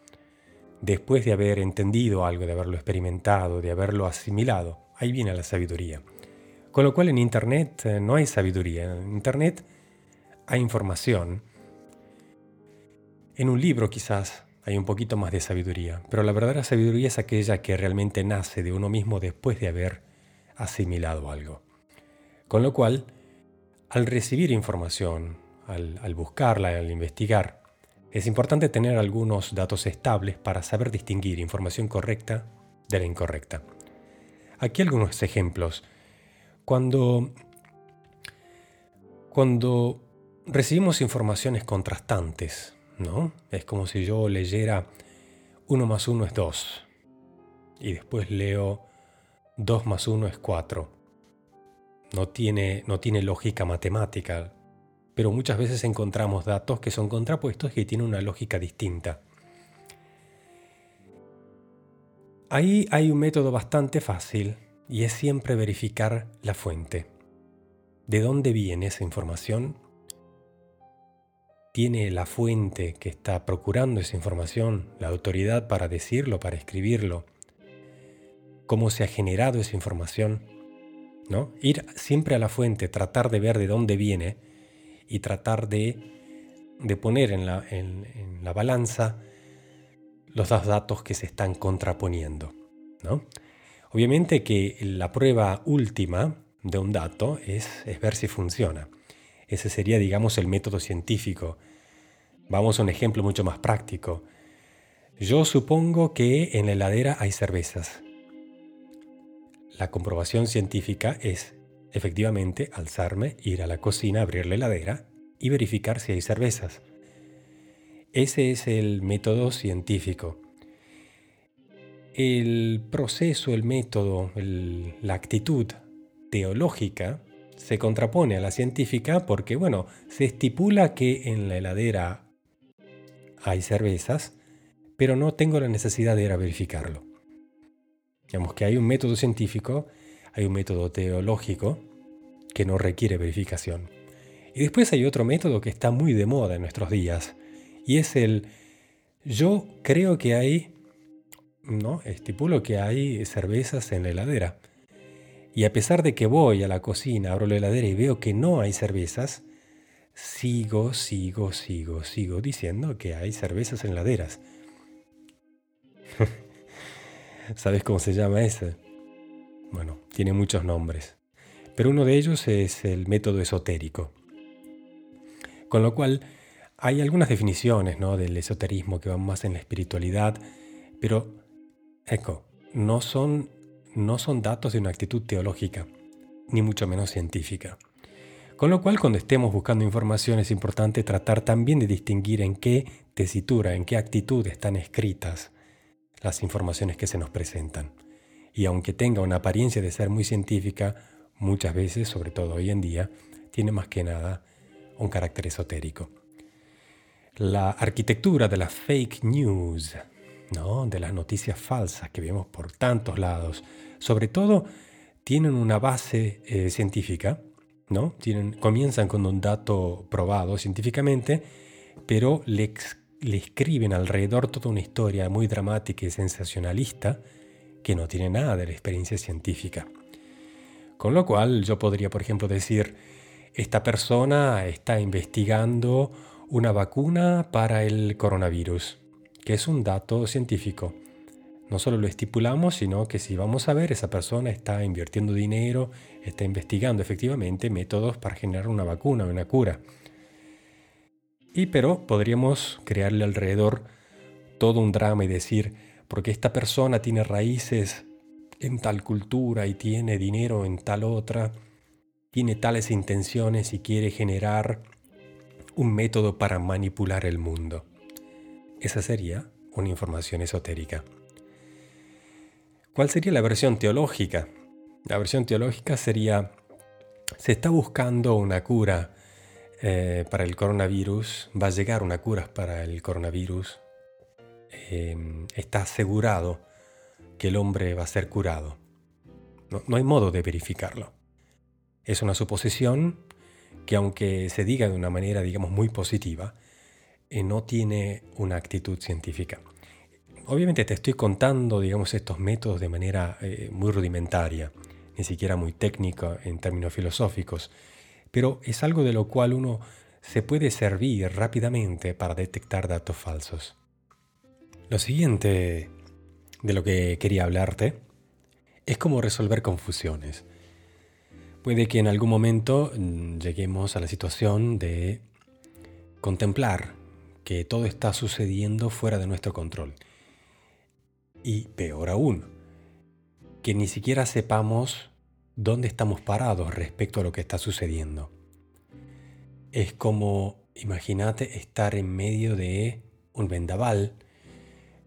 después 0.81 1.25
de 1.25 1.33
haber 1.33 1.59
entendido 1.59 2.25
algo, 2.25 2.45
de 2.45 2.53
haberlo 2.53 2.75
experimentado, 2.75 3.61
de 3.61 3.71
haberlo 3.71 4.05
asimilado, 4.05 4.79
ahí 4.95 5.11
viene 5.11 5.33
la 5.33 5.43
sabiduría. 5.43 6.01
Con 6.71 6.83
lo 6.83 6.93
cual 6.93 7.09
en 7.09 7.17
Internet 7.17 7.85
eh, 7.85 7.99
no 7.99 8.15
hay 8.15 8.25
sabiduría, 8.25 8.95
en 8.95 9.11
Internet 9.11 9.63
hay 10.47 10.61
información. 10.61 11.43
En 13.39 13.47
un 13.47 13.61
libro 13.61 13.89
quizás 13.89 14.43
hay 14.65 14.77
un 14.77 14.83
poquito 14.83 15.15
más 15.15 15.31
de 15.31 15.39
sabiduría, 15.39 16.03
pero 16.09 16.23
la 16.23 16.33
verdadera 16.33 16.61
sabiduría 16.65 17.07
es 17.07 17.19
aquella 17.19 17.61
que 17.61 17.77
realmente 17.77 18.21
nace 18.25 18.63
de 18.63 18.73
uno 18.73 18.89
mismo 18.89 19.21
después 19.21 19.61
de 19.61 19.69
haber 19.69 20.01
asimilado 20.57 21.31
algo. 21.31 21.61
Con 22.49 22.63
lo 22.63 22.73
cual, 22.73 23.05
al 23.87 24.07
recibir 24.07 24.51
información, 24.51 25.37
al, 25.67 25.97
al 26.03 26.15
buscarla, 26.15 26.77
al 26.77 26.91
investigar, 26.91 27.63
es 28.11 28.27
importante 28.27 28.67
tener 28.67 28.97
algunos 28.97 29.55
datos 29.55 29.87
estables 29.87 30.35
para 30.37 30.61
saber 30.61 30.91
distinguir 30.91 31.39
información 31.39 31.87
correcta 31.87 32.45
de 32.89 32.99
la 32.99 33.05
incorrecta. 33.05 33.63
Aquí 34.57 34.81
algunos 34.81 35.23
ejemplos. 35.23 35.85
Cuando, 36.65 37.33
cuando 39.29 40.03
recibimos 40.45 40.99
informaciones 40.99 41.63
contrastantes, 41.63 42.75
¿no? 42.99 43.31
Es 43.51 43.65
como 43.65 43.87
si 43.87 44.05
yo 44.05 44.29
leyera 44.29 44.87
1 45.67 45.85
más 45.85 46.07
1 46.07 46.25
es 46.25 46.33
2 46.33 46.83
y 47.79 47.93
después 47.93 48.29
leo 48.31 48.81
2 49.57 49.85
más 49.85 50.07
1 50.07 50.27
es 50.27 50.37
4. 50.37 50.89
No 52.13 52.27
tiene, 52.29 52.83
no 52.87 52.99
tiene 52.99 53.21
lógica 53.21 53.65
matemática 53.65 54.53
pero 55.19 55.33
muchas 55.33 55.57
veces 55.57 55.83
encontramos 55.83 56.45
datos 56.45 56.79
que 56.79 56.91
son 56.91 57.09
contrapuestos 57.09 57.73
y 57.73 57.75
que 57.75 57.83
tienen 57.83 58.07
una 58.07 58.21
lógica 58.21 58.57
distinta. 58.57 59.19
Ahí 62.49 62.87
hay 62.89 63.11
un 63.11 63.19
método 63.19 63.51
bastante 63.51 63.99
fácil 63.99 64.55
y 64.87 65.03
es 65.03 65.11
siempre 65.11 65.55
verificar 65.55 66.27
la 66.41 66.53
fuente. 66.53 67.07
¿De 68.07 68.21
dónde 68.21 68.53
viene 68.53 68.85
esa 68.85 69.03
información? 69.03 69.75
Tiene 71.71 72.09
la 72.11 72.25
fuente 72.25 72.93
que 72.93 73.09
está 73.09 73.45
procurando 73.45 74.01
esa 74.01 74.15
información, 74.15 74.89
la 74.99 75.07
autoridad 75.07 75.67
para 75.67 75.87
decirlo, 75.87 76.39
para 76.39 76.57
escribirlo, 76.57 77.25
cómo 78.65 78.89
se 78.89 79.03
ha 79.03 79.07
generado 79.07 79.59
esa 79.59 79.75
información, 79.75 80.43
¿no? 81.29 81.53
Ir 81.61 81.85
siempre 81.95 82.35
a 82.35 82.39
la 82.39 82.49
fuente, 82.49 82.87
tratar 82.87 83.29
de 83.29 83.39
ver 83.39 83.57
de 83.57 83.67
dónde 83.67 83.97
viene 83.97 84.37
y 85.07 85.19
tratar 85.19 85.69
de, 85.69 85.97
poner 87.01 87.31
en 87.31 87.45
la, 87.45 87.65
en 87.69 88.39
la 88.43 88.53
balanza 88.53 89.21
los 90.27 90.49
datos 90.49 91.03
que 91.03 91.13
se 91.13 91.25
están 91.25 91.55
contraponiendo, 91.55 92.53
¿no? 93.03 93.23
Obviamente 93.91 94.43
que 94.43 94.77
la 94.81 95.11
prueba 95.11 95.63
última 95.65 96.35
de 96.61 96.77
un 96.77 96.91
dato 96.91 97.39
es, 97.45 97.83
ver 98.01 98.15
si 98.15 98.27
funciona. 98.27 98.87
Ese 99.49 99.69
sería, 99.69 99.99
digamos, 99.99 100.37
el 100.37 100.47
método 100.47 100.79
científico. 100.79 101.57
Vamos 102.47 102.79
a 102.79 102.83
un 102.83 102.89
ejemplo 102.89 103.23
mucho 103.23 103.43
más 103.43 103.59
práctico. 103.59 104.23
Yo 105.19 105.43
supongo 105.43 106.13
que 106.13 106.51
en 106.53 106.67
la 106.67 106.71
heladera 106.71 107.17
hay 107.19 107.31
cervezas. 107.31 108.01
La 109.77 109.91
comprobación 109.91 110.47
científica 110.47 111.17
es, 111.21 111.55
efectivamente, 111.91 112.69
alzarme, 112.73 113.35
ir 113.41 113.61
a 113.61 113.67
la 113.67 113.79
cocina, 113.79 114.21
abrir 114.21 114.45
la 114.45 114.55
heladera 114.55 115.07
y 115.39 115.49
verificar 115.49 115.99
si 115.99 116.13
hay 116.13 116.21
cervezas. 116.21 116.81
Ese 118.13 118.51
es 118.51 118.67
el 118.67 119.01
método 119.01 119.51
científico 119.51 120.39
el 122.19 122.81
proceso, 122.91 123.53
el 123.53 123.63
método, 123.63 124.31
la 124.35 125.13
actitud 125.13 125.67
teológica 126.29 127.21
se 127.59 127.77
contrapone 127.77 128.37
a 128.37 128.41
la 128.41 128.51
científica 128.51 129.25
porque, 129.25 129.55
bueno, 129.55 129.85
se 130.07 130.25
estipula 130.25 130.95
que 130.95 131.29
en 131.29 131.47
la 131.47 131.57
heladera 131.57 132.23
hay 133.43 133.61
cervezas, 133.61 134.33
pero 134.97 135.15
no 135.15 135.33
tengo 135.33 135.59
la 135.59 135.67
necesidad 135.67 136.15
de 136.15 136.23
ir 136.23 136.31
a 136.31 136.37
verificarlo. 136.37 137.03
Digamos 138.27 138.53
que 138.53 138.65
hay 138.65 138.77
un 138.77 138.87
método 138.87 139.15
científico, 139.15 139.87
hay 140.33 140.45
un 140.45 140.53
método 140.53 140.91
teológico 140.91 141.77
que 142.53 142.65
no 142.65 142.77
requiere 142.77 143.17
verificación. 143.17 143.89
Y 144.55 144.61
después 144.61 144.91
hay 144.93 145.05
otro 145.05 145.25
método 145.25 145.61
que 145.61 145.69
está 145.69 145.91
muy 145.91 146.13
de 146.13 146.25
moda 146.25 146.55
en 146.55 146.61
nuestros 146.61 146.89
días, 146.89 147.35
y 147.85 147.97
es 147.97 148.15
el 148.15 148.47
yo 149.23 149.67
creo 149.83 150.17
que 150.17 150.33
hay 150.33 150.73
¿no? 151.63 152.01
Estipulo 152.03 152.63
que 152.63 152.79
hay 152.79 153.25
cervezas 153.25 153.91
en 153.91 154.03
la 154.03 154.09
heladera. 154.09 154.59
Y 155.53 155.63
a 155.65 155.73
pesar 155.73 156.03
de 156.03 156.15
que 156.15 156.25
voy 156.25 156.63
a 156.63 156.67
la 156.67 156.81
cocina, 156.81 157.31
abro 157.31 157.47
la 157.47 157.57
heladera 157.57 157.87
y 157.87 157.95
veo 157.95 158.19
que 158.19 158.33
no 158.33 158.61
hay 158.61 158.73
cervezas, 158.73 159.43
sigo, 160.13 160.93
sigo, 160.93 161.53
sigo, 161.53 162.03
sigo 162.03 162.41
diciendo 162.41 162.97
que 162.97 163.15
hay 163.15 163.31
cervezas 163.31 163.83
en 163.85 163.91
heladeras. 163.91 164.39
¿Sabes 167.55 167.83
cómo 167.83 167.99
se 167.99 168.13
llama 168.13 168.43
ese? 168.43 168.75
Bueno, 169.71 169.99
tiene 170.13 170.33
muchos 170.33 170.63
nombres, 170.63 171.17
pero 171.75 171.89
uno 171.89 172.05
de 172.05 172.15
ellos 172.15 172.47
es 172.47 172.85
el 172.85 173.07
método 173.07 173.41
esotérico. 173.41 174.11
Con 175.67 175.83
lo 175.83 175.93
cual, 175.93 176.21
hay 176.77 177.01
algunas 177.01 177.29
definiciones 177.29 177.99
¿no? 177.99 178.17
del 178.17 178.37
esoterismo 178.37 178.99
que 178.99 179.09
van 179.09 179.21
más 179.21 179.43
en 179.43 179.53
la 179.53 179.59
espiritualidad, 179.59 180.41
pero 181.01 181.35
Eco, 182.05 182.45
no 182.73 183.01
son, 183.01 183.49
no 183.95 184.17
son 184.17 184.41
datos 184.41 184.73
de 184.73 184.79
una 184.79 184.89
actitud 184.89 185.21
teológica, 185.23 185.87
ni 186.49 186.61
mucho 186.61 186.87
menos 186.87 187.11
científica. 187.11 187.77
Con 188.55 188.69
lo 188.69 188.81
cual, 188.81 188.99
cuando 188.99 189.17
estemos 189.17 189.53
buscando 189.53 189.85
información, 189.85 190.39
es 190.39 190.51
importante 190.51 191.03
tratar 191.03 191.41
también 191.41 191.79
de 191.79 191.87
distinguir 191.87 192.41
en 192.41 192.55
qué 192.55 192.85
tesitura, 193.13 193.73
en 193.73 193.85
qué 193.85 193.95
actitud 193.95 194.45
están 194.47 194.75
escritas 194.75 195.51
las 196.21 196.43
informaciones 196.43 196.97
que 196.97 197.07
se 197.07 197.17
nos 197.17 197.29
presentan. 197.29 197.93
Y 198.53 198.65
aunque 198.65 198.91
tenga 198.93 199.21
una 199.21 199.37
apariencia 199.37 199.81
de 199.81 199.91
ser 199.91 200.09
muy 200.09 200.25
científica, 200.25 200.95
muchas 201.37 201.73
veces, 201.73 202.09
sobre 202.09 202.31
todo 202.31 202.55
hoy 202.55 202.69
en 202.69 202.81
día, 202.81 203.09
tiene 203.51 203.71
más 203.71 203.87
que 203.87 204.03
nada 204.03 204.43
un 204.97 205.07
carácter 205.07 205.47
esotérico. 205.47 206.09
La 207.37 207.71
arquitectura 207.71 208.49
de 208.49 208.57
la 208.57 208.67
fake 208.67 209.23
news 209.23 209.95
¿no? 210.51 210.85
de 210.85 210.99
las 210.99 211.13
noticias 211.13 211.59
falsas 211.59 212.09
que 212.09 212.21
vemos 212.21 212.47
por 212.47 212.71
tantos 212.71 213.19
lados, 213.19 213.63
sobre 213.99 214.27
todo 214.27 214.65
tienen 215.23 215.53
una 215.53 215.79
base 215.79 216.41
eh, 216.45 216.69
científica, 216.69 217.41
¿no? 217.89 218.15
Tienen, 218.19 218.53
comienzan 218.53 219.07
con 219.07 219.25
un 219.25 219.41
dato 219.41 220.07
probado 220.09 220.57
científicamente, 220.57 221.43
pero 222.05 222.41
le, 222.45 222.73
le 223.21 223.37
escriben 223.37 223.93
alrededor 223.93 224.47
toda 224.47 224.69
una 224.69 224.79
historia 224.79 225.29
muy 225.29 225.47
dramática 225.47 226.05
y 226.05 226.11
sensacionalista 226.11 227.21
que 227.83 227.95
no 227.95 228.07
tiene 228.07 228.29
nada 228.29 228.55
de 228.57 228.65
la 228.65 228.71
experiencia 228.71 229.17
científica. 229.17 229.87
Con 230.97 231.13
lo 231.13 231.25
cual 231.25 231.63
yo 231.63 231.79
podría, 231.79 232.09
por 232.09 232.21
ejemplo, 232.21 232.47
decir, 232.47 232.95
esta 233.53 233.83
persona 233.83 234.65
está 234.65 234.99
investigando 234.99 236.11
una 236.49 236.71
vacuna 236.71 237.49
para 237.51 237.83
el 237.83 238.17
coronavirus 238.17 238.99
que 239.49 239.55
es 239.55 239.67
un 239.67 239.83
dato 239.83 240.27
científico. 240.27 240.93
No 241.71 241.79
solo 241.79 241.97
lo 241.97 242.05
estipulamos, 242.05 242.75
sino 242.75 243.07
que 243.07 243.17
si 243.17 243.35
vamos 243.35 243.67
a 243.67 243.73
ver, 243.73 243.91
esa 243.91 244.07
persona 244.07 244.51
está 244.51 244.83
invirtiendo 244.83 245.33
dinero, 245.33 245.89
está 246.23 246.43
investigando 246.43 247.01
efectivamente 247.01 247.71
métodos 247.71 248.19
para 248.19 248.35
generar 248.35 248.67
una 248.67 248.83
vacuna 248.83 249.25
o 249.25 249.29
una 249.31 249.45
cura. 249.45 249.79
Y 251.51 251.65
pero 251.65 252.05
podríamos 252.05 252.79
crearle 252.83 253.23
alrededor 253.23 253.85
todo 254.59 254.81
un 254.81 254.91
drama 254.91 255.25
y 255.25 255.27
decir, 255.27 255.73
porque 256.07 256.29
esta 256.29 256.53
persona 256.53 257.01
tiene 257.01 257.23
raíces 257.23 258.05
en 258.59 258.77
tal 258.77 259.01
cultura 259.03 259.65
y 259.65 259.73
tiene 259.73 260.19
dinero 260.19 260.63
en 260.63 260.77
tal 260.77 261.03
otra, 261.03 261.53
tiene 262.29 262.53
tales 262.53 262.91
intenciones 262.91 263.73
y 263.73 263.79
quiere 263.79 264.11
generar 264.11 264.83
un 265.73 265.91
método 265.91 266.37
para 266.37 266.59
manipular 266.59 267.25
el 267.25 267.39
mundo. 267.39 267.88
Esa 268.81 269.01
sería 269.01 269.45
una 269.73 269.89
información 269.89 270.41
esotérica. 270.41 271.03
¿Cuál 272.93 273.09
sería 273.09 273.31
la 273.33 273.41
versión 273.41 273.77
teológica? 273.77 274.47
La 275.05 275.17
versión 275.17 275.45
teológica 275.45 275.97
sería, 275.97 276.51
se 277.37 277.51
está 277.51 277.69
buscando 277.69 278.35
una 278.35 278.63
cura 278.63 279.13
eh, 279.81 280.25
para 280.29 280.45
el 280.45 280.55
coronavirus, 280.55 281.51
va 281.61 281.67
a 281.67 281.71
llegar 281.71 282.03
una 282.03 282.19
cura 282.19 282.53
para 282.53 282.83
el 282.83 283.01
coronavirus, 283.01 283.79
em, 284.89 285.47
está 285.55 285.81
asegurado 285.81 286.59
que 287.37 287.49
el 287.49 287.57
hombre 287.57 287.93
va 287.93 288.03
a 288.03 288.07
ser 288.07 288.29
curado. 288.29 288.77
No, 289.69 289.83
no 289.87 289.97
hay 289.97 290.03
modo 290.03 290.31
de 290.31 290.41
verificarlo. 290.41 291.11
Es 292.05 292.21
una 292.21 292.33
suposición 292.33 293.19
que 293.85 293.97
aunque 293.97 294.49
se 294.49 294.63
diga 294.63 294.87
de 294.87 294.95
una 294.95 295.09
manera, 295.09 295.41
digamos, 295.41 295.69
muy 295.69 295.89
positiva, 295.89 296.55
no 297.29 297.63
tiene 297.63 298.23
una 298.37 298.55
actitud 298.55 298.99
científica. 298.99 299.59
Obviamente 300.47 300.83
te 300.83 300.95
estoy 300.95 301.13
contando, 301.13 301.79
digamos, 301.79 302.13
estos 302.13 302.39
métodos 302.39 302.79
de 302.79 302.89
manera 302.89 303.37
eh, 303.41 303.69
muy 303.71 303.91
rudimentaria, 303.91 304.71
ni 305.15 305.23
siquiera 305.23 305.55
muy 305.55 305.73
técnica 305.73 306.39
en 306.43 306.57
términos 306.57 306.93
filosóficos, 306.93 307.69
pero 308.31 308.59
es 308.63 308.83
algo 308.83 309.03
de 309.03 309.13
lo 309.13 309.27
cual 309.27 309.53
uno 309.53 309.79
se 310.21 310.41
puede 310.41 310.71
servir 310.71 311.31
rápidamente 311.35 312.15
para 312.15 312.33
detectar 312.33 312.87
datos 312.87 313.15
falsos. 313.15 313.75
Lo 314.89 314.97
siguiente 314.97 315.89
de 316.63 316.73
lo 316.73 316.83
que 316.83 317.17
quería 317.19 317.43
hablarte 317.43 317.99
es 318.87 318.97
cómo 318.97 319.21
resolver 319.21 319.61
confusiones. 319.61 320.45
Puede 321.61 321.87
que 321.87 321.99
en 321.99 322.07
algún 322.07 322.29
momento 322.29 322.91
mm, 322.97 323.37
lleguemos 323.37 323.95
a 323.95 323.99
la 323.99 324.07
situación 324.07 324.79
de 324.79 325.21
contemplar 326.21 326.98
que 327.49 327.65
todo 327.65 327.87
está 327.87 328.13
sucediendo 328.13 328.91
fuera 328.91 329.17
de 329.17 329.25
nuestro 329.25 329.53
control. 329.53 329.95
Y 331.41 331.69
peor 331.69 332.11
aún, 332.11 332.45
que 333.63 333.73
ni 333.73 333.87
siquiera 333.87 334.27
sepamos 334.27 335.09
dónde 335.55 335.87
estamos 335.87 336.21
parados 336.21 336.71
respecto 336.75 337.19
a 337.19 337.23
lo 337.23 337.31
que 337.31 337.41
está 337.41 337.57
sucediendo. 337.57 338.31
Es 339.71 339.93
como, 339.93 340.61
imagínate, 340.75 341.57
estar 341.57 341.95
en 341.95 342.15
medio 342.15 342.55
de 342.55 343.01
un 343.33 343.47
vendaval 343.47 344.13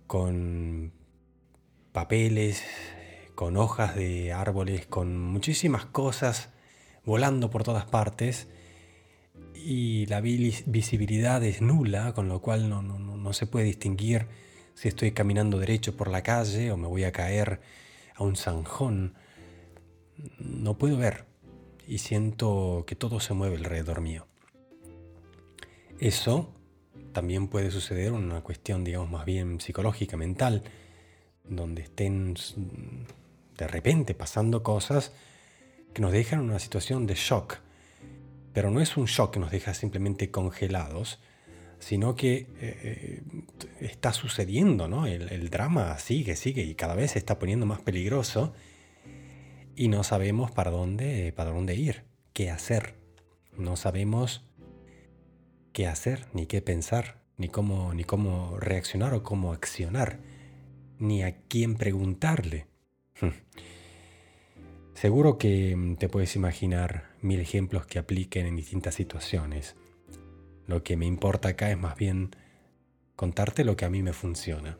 con 0.08 0.92
papeles, 1.92 2.64
con 3.36 3.56
hojas 3.56 3.94
de 3.94 4.32
árboles, 4.32 4.84
con 4.88 5.16
muchísimas 5.16 5.86
cosas 5.86 6.48
volando 7.04 7.50
por 7.50 7.62
todas 7.62 7.84
partes 7.84 8.48
y 9.64 10.06
la 10.06 10.20
visibilidad 10.20 11.42
es 11.44 11.62
nula, 11.62 12.12
con 12.14 12.28
lo 12.28 12.40
cual 12.40 12.68
no, 12.68 13.32
se 13.32 13.46
puede 13.46 13.66
distinguir 13.66 14.26
si 14.74 14.88
estoy 14.88 15.12
caminando 15.12 15.58
derecho 15.58 15.96
por 15.96 16.08
la 16.08 16.22
calle 16.22 16.70
o 16.72 16.76
me 16.76 16.86
voy 16.86 17.04
a 17.04 17.12
caer 17.12 17.60
a 18.14 18.24
un 18.24 18.36
zanjón. 18.36 19.14
No 20.38 20.78
puedo 20.78 20.96
ver 20.96 21.26
y 21.86 21.98
siento 21.98 22.84
que 22.86 22.94
todo 22.94 23.20
se 23.20 23.34
mueve 23.34 23.56
alrededor 23.56 24.00
mío. 24.00 24.26
Eso 25.98 26.52
también 27.12 27.48
puede 27.48 27.70
suceder 27.70 28.08
en 28.08 28.14
una 28.14 28.40
cuestión, 28.40 28.84
digamos, 28.84 29.10
más 29.10 29.24
bien 29.24 29.60
psicológica, 29.60 30.16
mental, 30.16 30.64
donde 31.44 31.82
estén 31.82 32.34
de 33.56 33.68
repente 33.68 34.14
pasando 34.14 34.62
cosas 34.62 35.12
que 35.92 36.00
nos 36.00 36.12
dejan 36.12 36.40
en 36.40 36.46
una 36.46 36.58
situación 36.58 37.06
de 37.06 37.14
shock. 37.14 37.58
Pero 38.52 38.70
no 38.70 38.80
es 38.80 38.96
un 38.96 39.06
shock 39.06 39.34
que 39.34 39.40
nos 39.40 39.50
deja 39.50 39.74
simplemente 39.74 40.30
congelados, 40.30 41.20
sino 41.78 42.14
que 42.14 42.36
eh, 42.36 42.46
eh, 42.60 43.22
está 43.80 44.12
sucediendo, 44.12 44.88
¿no? 44.88 45.06
El, 45.06 45.30
el, 45.30 45.50
drama 45.50 45.98
sigue, 45.98 46.36
sigue 46.36 46.62
y 46.62 46.74
cada 46.74 46.94
vez 46.94 47.12
se 47.12 47.18
está 47.18 47.38
poniendo 47.38 47.66
más 47.66 47.80
peligroso 47.80 48.52
y 49.74 49.88
no 49.88 50.04
sabemos 50.04 50.50
para 50.50 50.70
dónde, 50.70 51.32
para 51.34 51.50
dónde 51.50 51.74
ir, 51.74 52.04
qué 52.32 52.50
hacer. 52.50 52.94
No 53.56 53.76
sabemos 53.76 54.44
qué 55.72 55.86
hacer, 55.86 56.26
ni 56.32 56.46
qué 56.46 56.62
pensar, 56.62 57.22
ni 57.36 57.48
cómo, 57.48 57.92
ni 57.94 58.04
cómo 58.04 58.58
reaccionar 58.58 59.14
o 59.14 59.22
cómo 59.22 59.52
accionar, 59.52 60.20
ni 60.98 61.22
a 61.22 61.36
quién 61.48 61.76
preguntarle. 61.76 62.66
Seguro 64.94 65.38
que 65.38 65.96
te 65.98 66.08
puedes 66.08 66.36
imaginar 66.36 67.11
mil 67.22 67.40
ejemplos 67.40 67.86
que 67.86 67.98
apliquen 67.98 68.46
en 68.46 68.56
distintas 68.56 68.94
situaciones. 68.94 69.76
Lo 70.66 70.82
que 70.82 70.96
me 70.96 71.06
importa 71.06 71.48
acá 71.48 71.70
es 71.70 71.78
más 71.78 71.96
bien 71.96 72.30
contarte 73.16 73.64
lo 73.64 73.76
que 73.76 73.84
a 73.84 73.90
mí 73.90 74.02
me 74.02 74.12
funciona. 74.12 74.78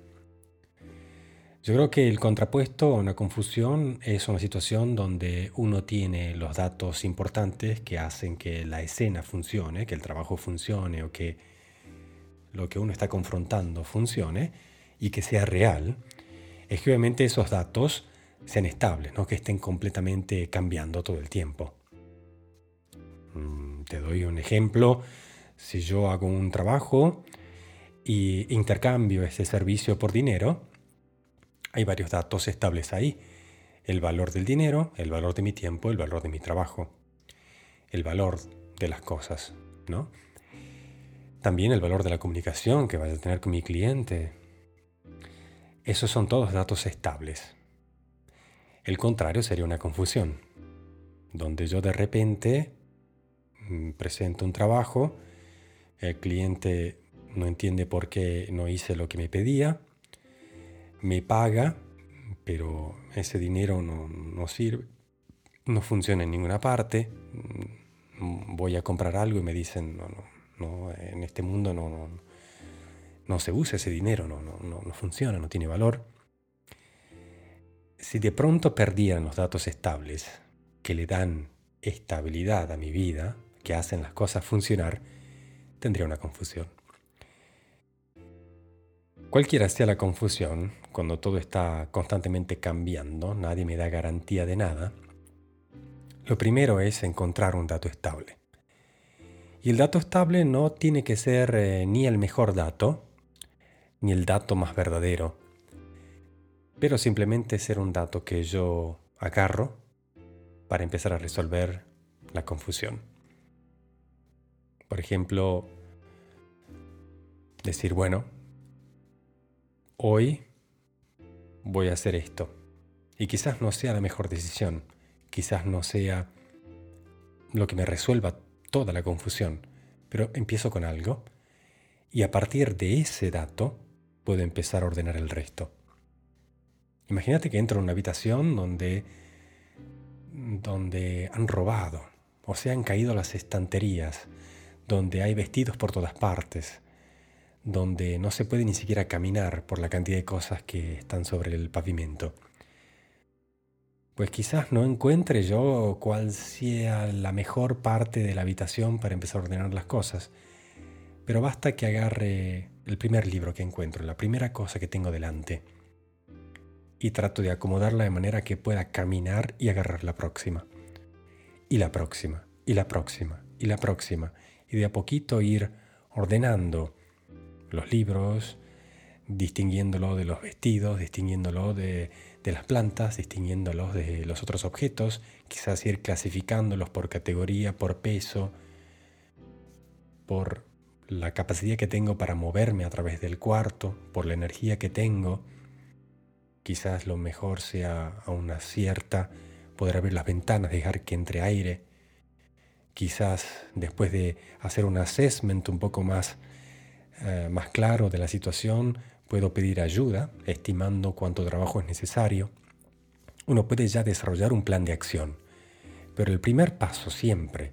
Yo 1.63 1.75
creo 1.75 1.91
que 1.93 2.09
el 2.09 2.19
contrapuesto 2.19 2.97
a 2.97 2.99
una 2.99 3.15
confusión 3.15 4.01
es 4.03 4.27
una 4.27 4.41
situación 4.41 4.97
donde 4.97 5.53
uno 5.55 5.85
tiene 5.85 6.35
los 6.35 6.57
datos 6.57 7.05
importantes 7.05 7.81
que 7.81 8.01
hacen 8.01 8.37
que 8.37 8.65
la 8.65 8.83
escena 8.83 9.23
funcione, 9.23 9.87
que 9.87 9.95
el 9.95 10.03
trabajo 10.03 10.37
funcione 10.37 11.05
o 11.05 11.13
que 11.13 11.37
lo 12.53 12.69
que 12.69 12.81
uno 12.81 12.91
está 12.91 13.09
confrontando 13.09 13.85
funcione 13.85 14.51
y 14.99 15.11
que 15.11 15.23
sea 15.23 15.45
real. 15.45 15.99
Es 16.69 16.83
que 16.83 16.91
obviamente 16.91 17.25
esos 17.25 17.51
datos 17.51 18.09
sean 18.45 18.67
estables, 18.67 19.15
no 19.15 19.27
que 19.27 19.37
estén 19.37 19.59
completamente 19.59 20.51
cambiando 20.51 21.05
todo 21.05 21.21
el 21.21 21.29
tiempo. 21.29 21.75
Mm, 23.35 23.83
te 23.85 24.01
doy 24.01 24.25
un 24.25 24.39
ejemplo. 24.39 25.03
Si 25.57 25.81
yo 25.81 26.11
hago 26.11 26.27
un 26.27 26.51
trabajo 26.51 27.25
y 28.05 28.53
intercambio 28.53 29.23
ese 29.23 29.45
servicio 29.45 29.99
por 29.99 30.13
dinero, 30.13 30.63
hay 31.73 31.85
varios 31.85 32.11
datos 32.11 32.49
estables 32.49 32.93
ahí. 32.93 33.19
El 33.85 34.01
valor 34.01 34.33
del 34.33 34.45
dinero, 34.45 34.93
el 34.97 35.11
valor 35.11 35.35
de 35.35 35.43
mi 35.43 35.53
tiempo, 35.53 35.91
el 35.91 35.97
valor 35.97 36.23
de 36.23 36.29
mi 36.29 36.39
trabajo. 36.39 36.91
El 37.91 38.03
valor 38.03 38.39
de 38.79 38.89
las 38.89 39.01
cosas, 39.01 39.55
¿no? 39.89 40.11
También 41.41 41.73
el 41.73 41.81
valor 41.81 42.05
de 42.05 42.11
la 42.11 42.19
comunicación 42.19 42.87
que 42.87 42.97
vaya 42.97 43.15
a 43.15 43.19
tener 43.19 43.41
con 43.41 43.53
mi 43.53 43.63
cliente. 43.63 44.33
Esos 45.85 46.11
son 46.11 46.29
todos 46.29 46.53
datos 46.53 46.87
estables. 46.87 47.57
El 48.85 48.99
contrario 48.99 49.43
sería 49.43 49.65
una 49.65 49.79
confusión, 49.79 50.41
donde 51.33 51.67
yo 51.67 51.81
de 51.81 51.93
repente 51.93 52.73
presento 53.97 54.45
un 54.45 54.53
trabajo, 54.53 55.17
el 55.99 56.17
cliente 56.19 56.99
no 57.35 57.47
entiende 57.47 57.87
por 57.87 58.09
qué 58.09 58.49
no 58.53 58.69
hice 58.69 58.97
lo 58.97 59.09
que 59.09 59.19
me 59.19 59.29
pedía, 59.29 59.81
me 61.01 61.23
paga, 61.23 61.77
pero 62.45 62.97
ese 63.15 63.39
dinero 63.39 63.83
no, 63.83 64.47
sirve, 64.49 64.85
no 65.67 65.81
funciona 65.81 66.25
en 66.25 66.31
ninguna 66.31 66.61
parte. 66.61 67.09
Mm, 68.19 68.57
voy 68.57 68.77
a 68.77 68.83
comprar 68.83 69.17
algo 69.17 69.39
y 69.39 69.43
me 69.43 69.55
dicen, 69.55 69.97
no, 69.97 70.09
no, 70.09 70.25
no 70.59 70.93
en 70.93 71.23
este 71.23 71.43
mundo 71.43 71.75
no, 71.75 71.89
no, 71.89 72.09
no 73.27 73.39
se 73.39 73.53
usa 73.53 73.77
ese 73.77 73.91
dinero, 73.91 74.27
no, 74.29 74.41
no, 74.43 74.59
no 74.63 74.95
funciona, 74.95 75.39
no 75.39 75.49
tiene 75.49 75.67
valor. 75.67 76.05
Si 77.99 78.19
de 78.19 78.33
pronto 78.33 78.75
perdieran 78.75 79.25
los 79.25 79.37
datos 79.37 79.69
estables 79.69 80.27
que 80.83 80.95
le 80.95 81.07
dan 81.07 81.49
estabilidad 81.81 82.73
a 82.73 82.77
mi 82.77 82.91
vida, 82.91 83.37
que 83.63 83.75
hacen 83.75 84.03
las 84.03 84.13
cosas 84.13 84.45
funcionar, 84.45 85.01
tendría 85.79 86.07
una 86.07 86.17
confusión. 86.17 86.67
Cualquiera 89.31 89.69
sea 89.69 89.87
la 89.87 89.97
confusión, 89.97 90.73
cuando 90.93 91.19
todo 91.19 91.39
está 91.39 91.89
constantemente 91.91 92.59
cambiando, 92.59 93.35
nadie 93.35 93.65
me 93.65 93.77
da 93.77 93.89
garantía 93.89 94.45
de 94.45 94.57
nada, 94.57 94.93
lo 96.27 96.39
primero 96.39 96.81
es 96.81 97.03
encontrar 97.03 97.57
un 97.57 97.67
dato 97.67 97.89
estable. 97.89 98.37
Y 99.63 99.71
el 99.71 99.77
dato 99.77 99.99
estable 99.99 100.45
no 100.45 100.73
tiene 100.73 101.03
que 101.03 101.17
ser 101.17 101.55
eh, 101.55 101.87
ni 101.87 102.07
el 102.07 102.19
mejor 102.19 102.55
dato, 102.55 103.05
ni 104.01 104.13
el 104.13 104.25
dato 104.25 104.55
más 104.55 104.75
verdadero, 104.75 105.39
pero 106.79 106.99
simplemente 106.99 107.59
ser 107.59 107.79
un 107.79 107.93
dato 107.93 108.25
que 108.25 108.43
yo 108.43 108.99
agarro 109.19 109.79
para 110.69 110.85
empezar 110.85 111.13
a 111.13 111.19
resolver 111.19 111.85
la 112.33 112.45
confusión. 112.45 113.12
Por 114.93 115.01
ejemplo, 115.01 115.67
decir, 117.65 117.95
bueno, 117.95 118.27
hoy 119.97 120.43
voy 121.65 121.89
a 121.89 121.95
hacer 121.95 122.15
esto. 122.15 122.55
Y 123.17 123.27
quizás 123.27 123.63
no 123.63 123.73
sea 123.73 123.95
la 123.95 124.03
mejor 124.03 124.29
decisión, 124.29 124.85
quizás 125.31 125.65
no 125.65 125.83
sea 125.83 126.29
lo 127.55 127.67
que 127.67 127.75
me 127.75 127.87
resuelva 127.87 128.37
toda 128.71 128.93
la 128.93 129.03
confusión, 129.03 129.67
pero 130.11 130.31
empiezo 130.35 130.69
con 130.69 130.85
algo 130.85 131.25
y 132.11 132.21
a 132.21 132.31
partir 132.31 132.77
de 132.77 133.01
ese 133.01 133.31
dato 133.31 133.79
puedo 134.25 134.43
empezar 134.43 134.83
a 134.83 134.89
ordenar 134.89 135.17
el 135.17 135.31
resto. 135.31 135.73
Imagínate 137.09 137.49
que 137.49 137.57
entro 137.57 137.79
en 137.79 137.85
una 137.85 137.93
habitación 137.93 138.57
donde, 138.57 139.05
donde 140.35 141.31
han 141.33 141.49
robado 141.49 142.05
o 142.45 142.55
se 142.55 142.71
han 142.71 142.83
caído 142.83 143.15
las 143.15 143.35
estanterías, 143.35 144.29
donde 144.89 145.23
hay 145.23 145.35
vestidos 145.35 145.77
por 145.77 145.93
todas 145.93 146.15
partes, 146.15 146.81
donde 147.65 148.19
no 148.19 148.31
se 148.31 148.45
puede 148.45 148.65
ni 148.65 148.75
siquiera 148.75 149.07
caminar 149.07 149.65
por 149.67 149.79
la 149.79 149.89
cantidad 149.89 150.17
de 150.17 150.25
cosas 150.25 150.63
que 150.63 150.95
están 150.95 151.25
sobre 151.25 151.55
el 151.55 151.71
pavimento. 151.71 152.35
Pues 154.15 154.31
quizás 154.31 154.73
no 154.73 154.85
encuentre 154.85 155.43
yo 155.43 155.97
cuál 156.01 156.33
sea 156.33 157.07
la 157.07 157.33
mejor 157.33 157.79
parte 157.81 158.23
de 158.23 158.35
la 158.35 158.43
habitación 158.43 158.99
para 158.99 159.15
empezar 159.15 159.41
a 159.41 159.45
ordenar 159.45 159.73
las 159.73 159.87
cosas, 159.87 160.31
pero 161.25 161.41
basta 161.41 161.77
que 161.77 161.87
agarre 161.87 162.69
el 162.85 162.99
primer 162.99 163.27
libro 163.27 163.55
que 163.55 163.63
encuentro, 163.63 164.05
la 164.05 164.17
primera 164.17 164.53
cosa 164.53 164.79
que 164.79 164.89
tengo 164.89 165.11
delante, 165.11 165.63
y 166.99 167.11
trato 167.13 167.43
de 167.43 167.51
acomodarla 167.51 168.05
de 168.05 168.11
manera 168.11 168.43
que 168.43 168.57
pueda 168.57 168.91
caminar 168.91 169.55
y 169.59 169.69
agarrar 169.71 170.05
la 170.05 170.15
próxima, 170.15 170.67
y 171.69 171.79
la 171.79 171.91
próxima, 171.91 172.45
y 172.67 172.75
la 172.75 172.89
próxima, 172.89 173.43
y 173.59 173.67
la 173.67 173.77
próxima, 173.77 174.35
y 174.73 174.79
de 174.79 174.87
a 174.87 174.93
poquito 174.93 175.41
ir 175.41 175.71
ordenando 176.11 176.95
los 177.71 177.93
libros, 177.93 178.59
distinguiéndolo 179.29 180.17
de 180.17 180.25
los 180.25 180.43
vestidos, 180.43 180.99
distinguiéndolo 180.99 181.75
de, 181.75 182.11
las 182.45 182.65
plantas, 182.65 183.19
distinguiéndolos 183.19 183.95
de 183.95 184.25
los 184.27 184.43
otros 184.43 184.65
objetos, 184.65 185.23
quizás 185.49 185.85
ir 185.87 186.01
clasificándolos 186.01 186.91
por 186.91 187.09
categoría, 187.09 187.77
por 187.77 187.99
peso, 187.99 188.53
por 190.27 190.65
la 191.09 191.33
capacidad 191.33 191.77
que 191.77 191.87
tengo 191.87 192.17
para 192.17 192.35
moverme 192.35 192.85
a 192.85 192.91
través 192.91 193.21
del 193.21 193.39
cuarto, 193.39 193.97
por 194.13 194.27
la 194.27 194.35
energía 194.35 194.79
que 194.79 194.89
tengo. 194.89 195.45
Quizás 196.63 197.07
lo 197.07 197.17
mejor 197.17 197.61
sea 197.61 198.23
a 198.25 198.31
una 198.31 198.61
cierta 198.61 199.31
poder 199.77 199.99
abrir 199.99 200.15
las 200.15 200.25
ventanas, 200.25 200.71
dejar 200.71 201.03
que 201.03 201.15
entre 201.15 201.43
aire. 201.43 201.92
Quizás 202.95 203.47
después 203.75 204.13
de 204.13 204.37
hacer 204.61 204.85
un 204.85 204.99
assessment 204.99 205.69
un 205.69 205.79
poco 205.79 206.03
más 206.03 206.37
eh, 207.25 207.49
más 207.49 207.69
claro 207.69 208.11
de 208.11 208.19
la 208.19 208.27
situación, 208.27 208.99
puedo 209.29 209.55
pedir 209.55 209.81
ayuda, 209.81 210.31
estimando 210.45 211.13
cuánto 211.13 211.45
trabajo 211.45 211.81
es 211.81 211.87
necesario. 211.87 212.51
Uno 213.47 213.69
puede 213.69 213.87
ya 213.87 214.03
desarrollar 214.03 214.53
un 214.53 214.65
plan 214.65 214.85
de 214.85 214.93
acción. 214.93 215.37
Pero 216.17 216.33
el 216.33 216.41
primer 216.41 216.79
paso 216.79 217.11
siempre 217.11 217.73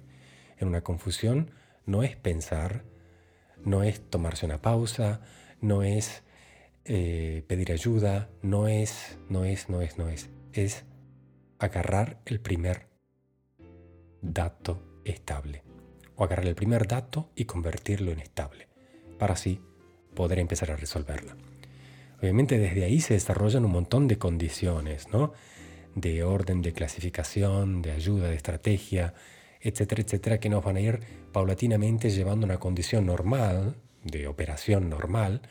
en 0.58 0.68
una 0.68 0.82
confusión 0.82 1.50
no 1.84 2.04
es 2.04 2.16
pensar, 2.16 2.84
no 3.64 3.82
es 3.82 4.00
tomarse 4.08 4.46
una 4.46 4.62
pausa, 4.62 5.20
no 5.60 5.82
es 5.82 6.22
eh, 6.84 7.44
pedir 7.48 7.72
ayuda, 7.72 8.30
no 8.42 8.68
es, 8.68 9.18
no 9.28 9.44
es, 9.44 9.68
no 9.68 9.80
es, 9.82 9.98
no 9.98 10.08
es. 10.08 10.30
Es 10.52 10.84
agarrar 11.58 12.20
el 12.24 12.40
primer 12.40 12.86
dato 14.22 14.89
estable. 15.10 15.62
O 16.16 16.24
agarrar 16.24 16.46
el 16.46 16.54
primer 16.54 16.86
dato 16.86 17.30
y 17.34 17.44
convertirlo 17.44 18.12
en 18.12 18.20
estable 18.20 18.68
para 19.18 19.34
así 19.34 19.60
poder 20.14 20.38
empezar 20.38 20.70
a 20.70 20.76
resolverla. 20.76 21.36
Obviamente 22.20 22.58
desde 22.58 22.84
ahí 22.84 23.00
se 23.00 23.14
desarrollan 23.14 23.64
un 23.64 23.72
montón 23.72 24.08
de 24.08 24.18
condiciones, 24.18 25.08
¿no? 25.08 25.32
De 25.94 26.22
orden, 26.24 26.62
de 26.62 26.72
clasificación, 26.72 27.82
de 27.82 27.92
ayuda, 27.92 28.28
de 28.28 28.36
estrategia, 28.36 29.14
etcétera, 29.60 30.02
etcétera, 30.02 30.40
que 30.40 30.48
nos 30.48 30.64
van 30.64 30.76
a 30.76 30.80
ir 30.80 31.00
paulatinamente 31.32 32.10
llevando 32.10 32.46
a 32.46 32.48
una 32.48 32.58
condición 32.58 33.06
normal, 33.06 33.76
de 34.04 34.26
operación 34.26 34.88
normal, 34.88 35.42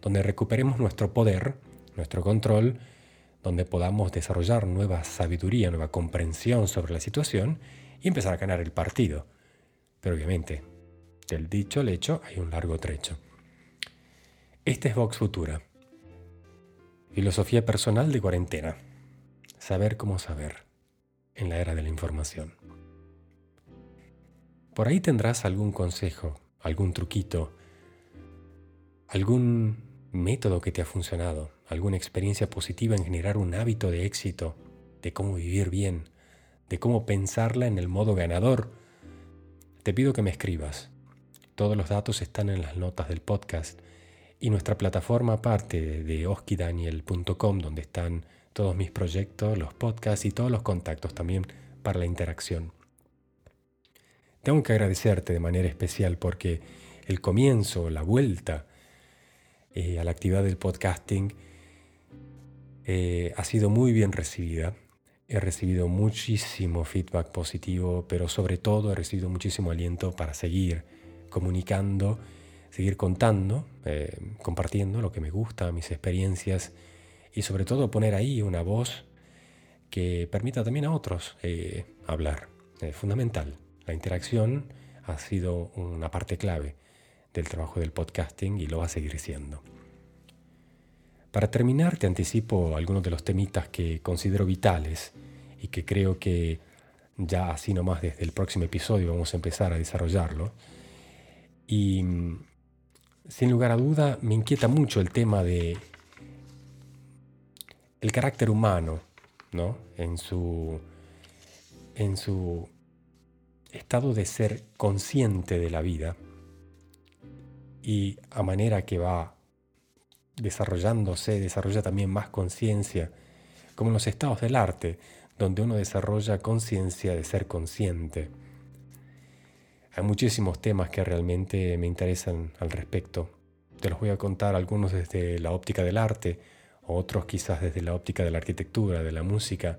donde 0.00 0.22
recuperemos 0.22 0.78
nuestro 0.78 1.12
poder, 1.12 1.54
nuestro 1.96 2.22
control, 2.22 2.78
donde 3.42 3.64
podamos 3.64 4.12
desarrollar 4.12 4.66
nueva 4.66 5.04
sabiduría, 5.04 5.70
nueva 5.70 5.88
comprensión 5.88 6.68
sobre 6.68 6.92
la 6.92 7.00
situación 7.00 7.58
y 8.00 8.08
empezar 8.08 8.34
a 8.34 8.38
ganar 8.38 8.60
el 8.60 8.72
partido. 8.72 9.26
Pero 10.00 10.14
obviamente, 10.14 10.62
del 11.28 11.48
dicho 11.48 11.80
al 11.80 11.88
hecho 11.88 12.20
hay 12.24 12.38
un 12.38 12.50
largo 12.50 12.78
trecho. 12.78 13.18
Este 14.64 14.88
es 14.88 14.94
Vox 14.94 15.18
Futura. 15.18 15.62
Filosofía 17.10 17.64
personal 17.64 18.12
de 18.12 18.20
cuarentena. 18.20 18.76
Saber 19.58 19.96
cómo 19.96 20.18
saber 20.18 20.64
en 21.34 21.48
la 21.48 21.58
era 21.58 21.74
de 21.74 21.82
la 21.82 21.88
información. 21.88 22.54
Por 24.74 24.88
ahí 24.88 25.00
tendrás 25.00 25.44
algún 25.44 25.72
consejo, 25.72 26.40
algún 26.60 26.92
truquito, 26.92 27.52
algún 29.08 29.78
método 30.12 30.60
que 30.60 30.70
te 30.70 30.82
ha 30.82 30.84
funcionado, 30.84 31.50
alguna 31.66 31.96
experiencia 31.96 32.48
positiva 32.48 32.94
en 32.94 33.04
generar 33.04 33.36
un 33.36 33.54
hábito 33.54 33.90
de 33.90 34.06
éxito, 34.06 34.56
de 35.02 35.12
cómo 35.12 35.34
vivir 35.34 35.70
bien, 35.70 36.08
de 36.68 36.78
cómo 36.78 37.06
pensarla 37.06 37.66
en 37.66 37.78
el 37.78 37.88
modo 37.88 38.14
ganador. 38.14 38.70
Te 39.82 39.94
pido 39.94 40.12
que 40.12 40.22
me 40.22 40.30
escribas. 40.30 40.90
Todos 41.54 41.76
los 41.76 41.88
datos 41.88 42.22
están 42.22 42.50
en 42.50 42.62
las 42.62 42.76
notas 42.76 43.08
del 43.08 43.20
podcast 43.20 43.80
y 44.40 44.50
nuestra 44.50 44.78
plataforma 44.78 45.34
aparte 45.34 46.04
de 46.04 46.26
oskidaniel.com 46.26 47.58
donde 47.58 47.82
están 47.82 48.24
todos 48.52 48.76
mis 48.76 48.90
proyectos, 48.90 49.58
los 49.58 49.74
podcasts 49.74 50.24
y 50.24 50.30
todos 50.30 50.50
los 50.50 50.62
contactos 50.62 51.14
también 51.14 51.46
para 51.82 51.98
la 51.98 52.06
interacción. 52.06 52.72
Tengo 54.42 54.62
que 54.62 54.72
agradecerte 54.72 55.32
de 55.32 55.40
manera 55.40 55.68
especial 55.68 56.16
porque 56.18 56.60
el 57.06 57.20
comienzo, 57.20 57.90
la 57.90 58.02
vuelta 58.02 58.66
eh, 59.74 59.98
a 59.98 60.04
la 60.04 60.10
actividad 60.10 60.44
del 60.44 60.56
podcasting 60.56 61.34
eh, 62.84 63.32
ha 63.36 63.44
sido 63.44 63.70
muy 63.70 63.92
bien 63.92 64.12
recibida. 64.12 64.74
He 65.28 65.40
recibido 65.40 65.88
muchísimo 65.88 66.84
feedback 66.84 67.30
positivo, 67.30 68.06
pero 68.08 68.28
sobre 68.28 68.56
todo 68.56 68.92
he 68.92 68.94
recibido 68.94 69.28
muchísimo 69.28 69.70
aliento 69.70 70.12
para 70.12 70.34
seguir 70.34 70.84
comunicando 71.28 72.18
seguir 72.70 72.96
contando, 72.96 73.66
eh, 73.84 74.18
compartiendo 74.42 75.00
lo 75.00 75.12
que 75.12 75.20
me 75.20 75.30
gusta, 75.30 75.72
mis 75.72 75.90
experiencias 75.90 76.72
y 77.32 77.42
sobre 77.42 77.64
todo 77.64 77.90
poner 77.90 78.14
ahí 78.14 78.42
una 78.42 78.62
voz 78.62 79.04
que 79.90 80.28
permita 80.30 80.64
también 80.64 80.84
a 80.84 80.94
otros 80.94 81.36
eh, 81.42 81.86
hablar. 82.06 82.48
Es 82.80 82.94
fundamental. 82.94 83.58
La 83.86 83.94
interacción 83.94 84.72
ha 85.04 85.18
sido 85.18 85.72
una 85.74 86.10
parte 86.10 86.36
clave 86.36 86.76
del 87.32 87.48
trabajo 87.48 87.80
del 87.80 87.92
podcasting 87.92 88.58
y 88.60 88.66
lo 88.66 88.78
va 88.78 88.84
a 88.86 88.88
seguir 88.88 89.18
siendo. 89.18 89.62
Para 91.30 91.50
terminar, 91.50 91.98
te 91.98 92.06
anticipo 92.06 92.76
algunos 92.76 93.02
de 93.02 93.10
los 93.10 93.22
temitas 93.22 93.68
que 93.68 94.00
considero 94.00 94.46
vitales 94.46 95.12
y 95.60 95.68
que 95.68 95.84
creo 95.84 96.18
que 96.18 96.60
ya 97.16 97.50
así 97.50 97.74
nomás 97.74 98.00
desde 98.00 98.24
el 98.24 98.32
próximo 98.32 98.64
episodio 98.64 99.10
vamos 99.12 99.34
a 99.34 99.36
empezar 99.36 99.72
a 99.72 99.78
desarrollarlo. 99.78 100.52
Y 101.66 102.02
sin 103.28 103.50
lugar 103.50 103.72
a 103.72 103.76
duda, 103.76 104.18
me 104.22 104.34
inquieta 104.34 104.68
mucho 104.68 105.00
el 105.00 105.10
tema 105.10 105.42
de 105.42 105.76
el 108.00 108.12
carácter 108.12 108.48
humano, 108.48 109.00
¿no? 109.52 109.76
En 109.96 110.16
su, 110.16 110.80
en 111.94 112.16
su 112.16 112.68
estado 113.72 114.14
de 114.14 114.24
ser 114.24 114.64
consciente 114.76 115.58
de 115.58 115.70
la 115.70 115.82
vida 115.82 116.16
y 117.82 118.18
a 118.30 118.42
manera 118.42 118.82
que 118.82 118.98
va 118.98 119.34
desarrollándose, 120.42 121.40
desarrolla 121.40 121.82
también 121.82 122.10
más 122.10 122.28
conciencia, 122.28 123.10
como 123.74 123.90
en 123.90 123.94
los 123.94 124.06
estados 124.06 124.40
del 124.40 124.56
arte, 124.56 124.98
donde 125.38 125.62
uno 125.62 125.76
desarrolla 125.76 126.38
conciencia 126.38 127.14
de 127.14 127.24
ser 127.24 127.46
consciente. 127.46 128.28
Hay 129.94 130.02
muchísimos 130.02 130.60
temas 130.60 130.90
que 130.90 131.04
realmente 131.04 131.76
me 131.78 131.86
interesan 131.86 132.52
al 132.60 132.70
respecto. 132.70 133.30
Te 133.80 133.90
los 133.90 134.00
voy 134.00 134.10
a 134.10 134.16
contar 134.16 134.54
algunos 134.54 134.92
desde 134.92 135.38
la 135.38 135.52
óptica 135.52 135.82
del 135.82 135.96
arte, 135.96 136.38
otros 136.86 137.26
quizás 137.26 137.60
desde 137.60 137.82
la 137.82 137.94
óptica 137.94 138.24
de 138.24 138.30
la 138.30 138.38
arquitectura, 138.38 139.02
de 139.02 139.12
la 139.12 139.22
música, 139.22 139.78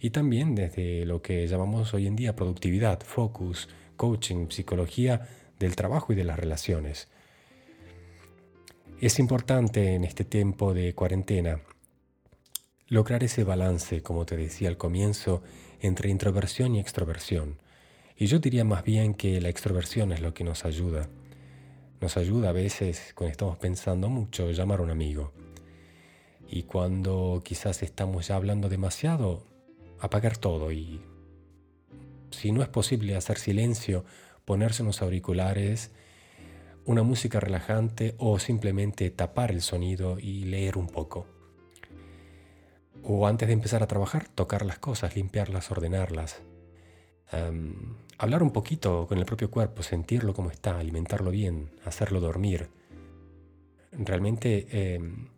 y 0.00 0.10
también 0.10 0.54
desde 0.54 1.04
lo 1.04 1.22
que 1.22 1.46
llamamos 1.46 1.94
hoy 1.94 2.06
en 2.06 2.16
día 2.16 2.36
productividad, 2.36 3.00
focus, 3.00 3.68
coaching, 3.96 4.50
psicología 4.50 5.28
del 5.58 5.76
trabajo 5.76 6.12
y 6.12 6.16
de 6.16 6.24
las 6.24 6.38
relaciones. 6.38 7.08
Es 8.98 9.18
importante 9.18 9.94
en 9.94 10.04
este 10.04 10.24
tiempo 10.24 10.72
de 10.72 10.94
cuarentena 10.94 11.60
lograr 12.88 13.22
ese 13.24 13.44
balance, 13.44 14.02
como 14.02 14.24
te 14.24 14.38
decía 14.38 14.70
al 14.70 14.78
comienzo, 14.78 15.42
entre 15.82 16.08
introversión 16.08 16.74
y 16.74 16.80
extroversión. 16.80 17.58
Y 18.16 18.24
yo 18.24 18.38
diría 18.38 18.64
más 18.64 18.84
bien 18.84 19.12
que 19.12 19.38
la 19.42 19.50
extroversión 19.50 20.12
es 20.12 20.22
lo 20.22 20.32
que 20.32 20.44
nos 20.44 20.64
ayuda. 20.64 21.10
Nos 22.00 22.16
ayuda 22.16 22.48
a 22.48 22.52
veces, 22.52 23.12
cuando 23.14 23.32
estamos 23.32 23.58
pensando 23.58 24.08
mucho, 24.08 24.50
llamar 24.50 24.80
a 24.80 24.84
un 24.84 24.90
amigo. 24.90 25.34
Y 26.48 26.62
cuando 26.62 27.42
quizás 27.44 27.82
estamos 27.82 28.28
ya 28.28 28.36
hablando 28.36 28.70
demasiado, 28.70 29.44
apagar 30.00 30.38
todo 30.38 30.72
y, 30.72 31.02
si 32.30 32.50
no 32.50 32.62
es 32.62 32.68
posible 32.68 33.14
hacer 33.14 33.36
silencio, 33.36 34.06
ponerse 34.46 34.82
unos 34.82 35.02
auriculares, 35.02 35.90
una 36.86 37.02
música 37.02 37.40
relajante 37.40 38.14
o 38.18 38.38
simplemente 38.38 39.10
tapar 39.10 39.50
el 39.50 39.60
sonido 39.60 40.18
y 40.18 40.44
leer 40.44 40.78
un 40.78 40.86
poco. 40.86 41.26
O 43.02 43.26
antes 43.26 43.48
de 43.48 43.54
empezar 43.54 43.82
a 43.82 43.88
trabajar, 43.88 44.28
tocar 44.28 44.64
las 44.64 44.78
cosas, 44.78 45.16
limpiarlas, 45.16 45.70
ordenarlas, 45.70 46.42
hablar 48.18 48.42
un 48.42 48.52
poquito 48.52 49.06
con 49.08 49.18
el 49.18 49.26
propio 49.26 49.50
cuerpo, 49.50 49.82
sentirlo 49.82 50.32
como 50.32 50.50
está, 50.50 50.78
alimentarlo 50.78 51.30
bien, 51.30 51.70
hacerlo 51.84 52.20
dormir. 52.20 52.68
Realmente 53.92 54.94
em, 54.94 55.28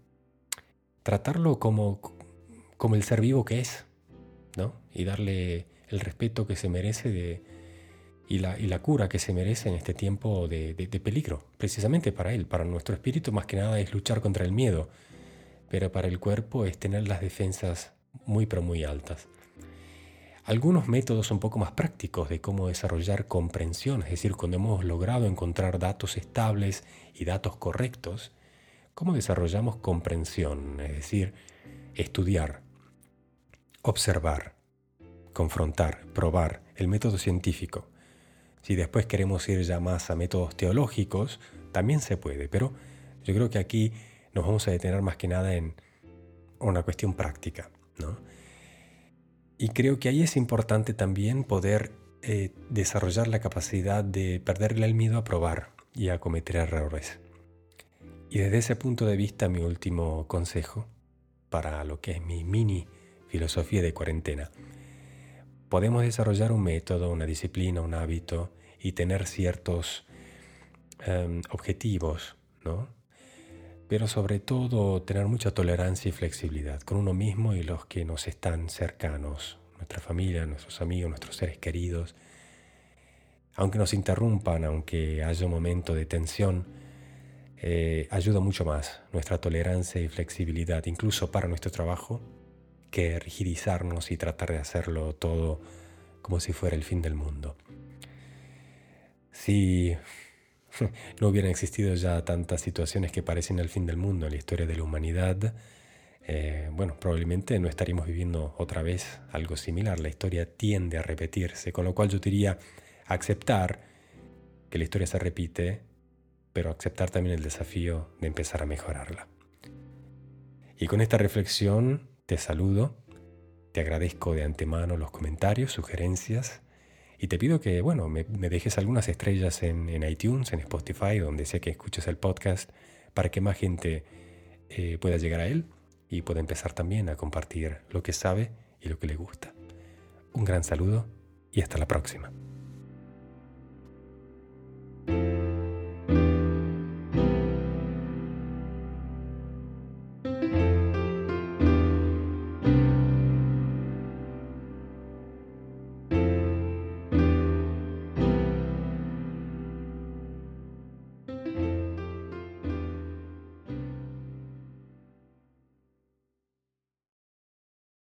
tratarlo 1.02 1.58
como, 1.58 2.00
como 2.76 2.94
el 2.94 3.02
ser 3.02 3.20
vivo 3.20 3.44
que 3.44 3.60
es, 3.60 3.86
¿no? 4.56 4.74
Y 4.92 5.04
darle 5.04 5.66
el 5.88 6.00
respeto 6.00 6.46
que 6.46 6.56
se 6.56 6.68
merece 6.68 7.10
de, 7.10 7.42
y, 8.28 8.38
la, 8.38 8.78
cura 8.80 9.08
que 9.08 9.18
se 9.18 9.32
merece 9.32 9.68
en 9.68 9.74
este 9.74 9.94
tiempo 9.94 10.48
de, 10.48 10.74
de 10.74 11.00
peligro, 11.00 11.44
precisamente 11.56 12.12
para 12.12 12.32
él, 12.34 12.46
para 12.46 12.64
nuestro 12.64 12.94
espíritu 12.94 13.32
más 13.32 13.46
que 13.46 13.56
nada 13.56 13.80
es 13.80 13.92
luchar 13.92 14.20
contra 14.20 14.44
el 14.44 14.52
miedo, 14.52 14.88
pero 15.68 15.90
para 15.90 16.08
el 16.08 16.18
cuerpo 16.18 16.64
es 16.66 16.78
tener 16.78 17.08
las 17.08 17.20
defensas 17.20 17.92
muy 18.26 18.46
pero 18.46 18.62
muy 18.62 18.84
altas 18.84 19.28
algunos 20.48 20.88
métodos 20.88 21.30
un 21.30 21.40
poco 21.40 21.58
más 21.58 21.72
prácticos 21.72 22.30
de 22.30 22.40
cómo 22.40 22.68
desarrollar 22.68 23.26
comprensión, 23.26 24.00
es 24.00 24.08
decir, 24.08 24.34
cuando 24.34 24.56
hemos 24.56 24.82
logrado 24.82 25.26
encontrar 25.26 25.78
datos 25.78 26.16
estables 26.16 26.84
y 27.12 27.26
datos 27.26 27.56
correctos, 27.56 28.32
cómo 28.94 29.12
desarrollamos 29.12 29.76
comprensión, 29.76 30.80
es 30.80 30.92
decir, 30.92 31.34
estudiar, 31.94 32.62
observar, 33.82 34.54
confrontar, 35.34 36.06
probar, 36.14 36.62
el 36.76 36.88
método 36.88 37.18
científico. 37.18 37.90
Si 38.62 38.76
después 38.76 39.06
queremos 39.06 39.48
ir 39.48 39.62
ya 39.62 39.80
más 39.80 40.10
a 40.10 40.16
métodos 40.16 40.56
teológicos, 40.56 41.40
también 41.72 42.00
se 42.00 42.16
puede, 42.16 42.48
pero 42.48 42.72
yo 43.24 43.34
creo 43.34 43.50
que 43.50 43.58
aquí 43.58 43.92
nos 44.34 44.46
vamos 44.46 44.68
a 44.68 44.70
detener 44.70 45.02
más 45.02 45.16
que 45.16 45.28
nada 45.28 45.54
en 45.54 45.74
una 46.58 46.82
cuestión 46.82 47.14
práctica, 47.14 47.70
¿no? 47.98 48.18
Y 49.58 49.70
creo 49.70 49.98
que 49.98 50.08
ahí 50.08 50.22
es 50.22 50.36
importante 50.36 50.94
también 50.94 51.44
poder 51.44 51.92
eh, 52.22 52.52
desarrollar 52.70 53.26
la 53.28 53.40
capacidad 53.40 54.04
de 54.04 54.40
perderle 54.40 54.86
el 54.86 54.94
miedo 54.94 55.18
a 55.18 55.24
probar 55.24 55.72
y 55.94 56.10
a 56.10 56.20
cometer 56.20 56.56
errores. 56.56 57.18
Y 58.30 58.38
desde 58.38 58.58
ese 58.58 58.76
punto 58.76 59.06
de 59.06 59.16
vista 59.16 59.48
mi 59.48 59.60
último 59.60 60.28
consejo 60.28 60.86
para 61.48 61.82
lo 61.84 62.00
que 62.00 62.12
es 62.12 62.20
mi 62.20 62.44
mini 62.44 62.86
filosofía 63.28 63.82
de 63.82 63.94
cuarentena. 63.94 64.50
Podemos 65.68 66.02
desarrollar 66.02 66.52
un 66.52 66.62
método, 66.62 67.10
una 67.10 67.26
disciplina, 67.26 67.80
un 67.80 67.94
hábito 67.94 68.50
y 68.80 68.92
tener 68.92 69.26
ciertos 69.26 70.06
em, 71.04 71.42
objetivos, 71.50 72.36
¿no? 72.64 72.88
pero 73.88 74.06
sobre 74.06 74.38
todo 74.38 75.02
tener 75.02 75.26
mucha 75.26 75.52
tolerancia 75.52 76.10
y 76.10 76.12
flexibilidad 76.12 76.80
con 76.82 76.98
uno 76.98 77.14
mismo 77.14 77.54
y 77.54 77.62
los 77.62 77.86
que 77.86 78.04
nos 78.04 78.28
están 78.28 78.68
cercanos, 78.68 79.58
nuestra 79.76 80.00
familia, 80.00 80.44
nuestros 80.44 80.82
amigos, 80.82 81.08
nuestros 81.08 81.36
seres 81.36 81.56
queridos. 81.56 82.14
Aunque 83.54 83.78
nos 83.78 83.94
interrumpan, 83.94 84.64
aunque 84.64 85.24
haya 85.24 85.46
un 85.46 85.52
momento 85.52 85.94
de 85.94 86.04
tensión, 86.04 86.66
eh, 87.56 88.06
ayuda 88.10 88.40
mucho 88.40 88.64
más 88.64 89.00
nuestra 89.12 89.38
tolerancia 89.40 90.00
y 90.00 90.08
flexibilidad, 90.08 90.84
incluso 90.86 91.32
para 91.32 91.48
nuestro 91.48 91.70
trabajo, 91.70 92.20
que 92.90 93.18
rigidizarnos 93.18 94.10
y 94.10 94.16
tratar 94.16 94.52
de 94.52 94.58
hacerlo 94.58 95.14
todo 95.14 95.60
como 96.22 96.40
si 96.40 96.52
fuera 96.52 96.76
el 96.76 96.84
fin 96.84 97.02
del 97.02 97.14
mundo. 97.14 97.56
Si 99.32 99.96
no 101.20 101.28
hubieran 101.28 101.50
existido 101.50 101.94
ya 101.94 102.24
tantas 102.24 102.60
situaciones 102.60 103.12
que 103.12 103.22
parecen 103.22 103.58
el 103.58 103.68
fin 103.68 103.86
del 103.86 103.96
mundo 103.96 104.26
en 104.26 104.32
la 104.32 104.38
historia 104.38 104.66
de 104.66 104.76
la 104.76 104.82
humanidad, 104.82 105.54
eh, 106.26 106.68
bueno, 106.72 106.98
probablemente 107.00 107.58
no 107.58 107.68
estaríamos 107.68 108.06
viviendo 108.06 108.54
otra 108.58 108.82
vez 108.82 109.20
algo 109.32 109.56
similar. 109.56 109.98
La 110.00 110.10
historia 110.10 110.44
tiende 110.44 110.98
a 110.98 111.02
repetirse, 111.02 111.72
con 111.72 111.86
lo 111.86 111.94
cual 111.94 112.10
yo 112.10 112.18
diría 112.18 112.58
aceptar 113.06 113.80
que 114.68 114.76
la 114.76 114.84
historia 114.84 115.06
se 115.06 115.18
repite, 115.18 115.80
pero 116.52 116.70
aceptar 116.70 117.10
también 117.10 117.34
el 117.34 117.42
desafío 117.42 118.10
de 118.20 118.26
empezar 118.26 118.62
a 118.62 118.66
mejorarla. 118.66 119.26
Y 120.76 120.86
con 120.86 121.00
esta 121.00 121.16
reflexión 121.16 122.08
te 122.28 122.36
saludo, 122.36 122.94
te 123.72 123.80
agradezco 123.80 124.34
de 124.34 124.44
antemano 124.44 124.98
los 124.98 125.10
comentarios, 125.10 125.72
sugerencias, 125.72 126.60
y 127.18 127.28
te 127.28 127.38
pido 127.38 127.58
que, 127.58 127.80
bueno, 127.80 128.10
me, 128.10 128.24
dejes 128.24 128.76
algunas 128.76 129.08
estrellas 129.08 129.62
en, 129.62 130.02
iTunes, 130.02 130.52
en 130.52 130.60
Spotify, 130.60 131.20
donde 131.20 131.46
sea 131.46 131.60
que 131.60 131.70
escuches 131.70 132.06
el 132.06 132.18
podcast, 132.18 132.70
para 133.14 133.30
que 133.30 133.40
más 133.40 133.56
gente 133.56 134.04
eh, 134.68 134.98
pueda 135.00 135.16
llegar 135.16 135.40
a 135.40 135.46
él 135.46 135.64
y 136.10 136.20
puede 136.20 136.40
empezar 136.40 136.74
también 136.74 137.08
a 137.08 137.16
compartir 137.16 137.78
lo 137.88 138.02
que 138.02 138.12
sabe 138.12 138.50
y 138.78 138.90
lo 138.90 138.98
que 138.98 139.06
le 139.06 139.16
gusta. 139.16 139.54
Un 140.34 140.44
gran 140.44 140.64
saludo 140.64 141.06
y 141.50 141.62
hasta 141.62 141.78
la 141.78 141.88
próxima. 141.88 142.30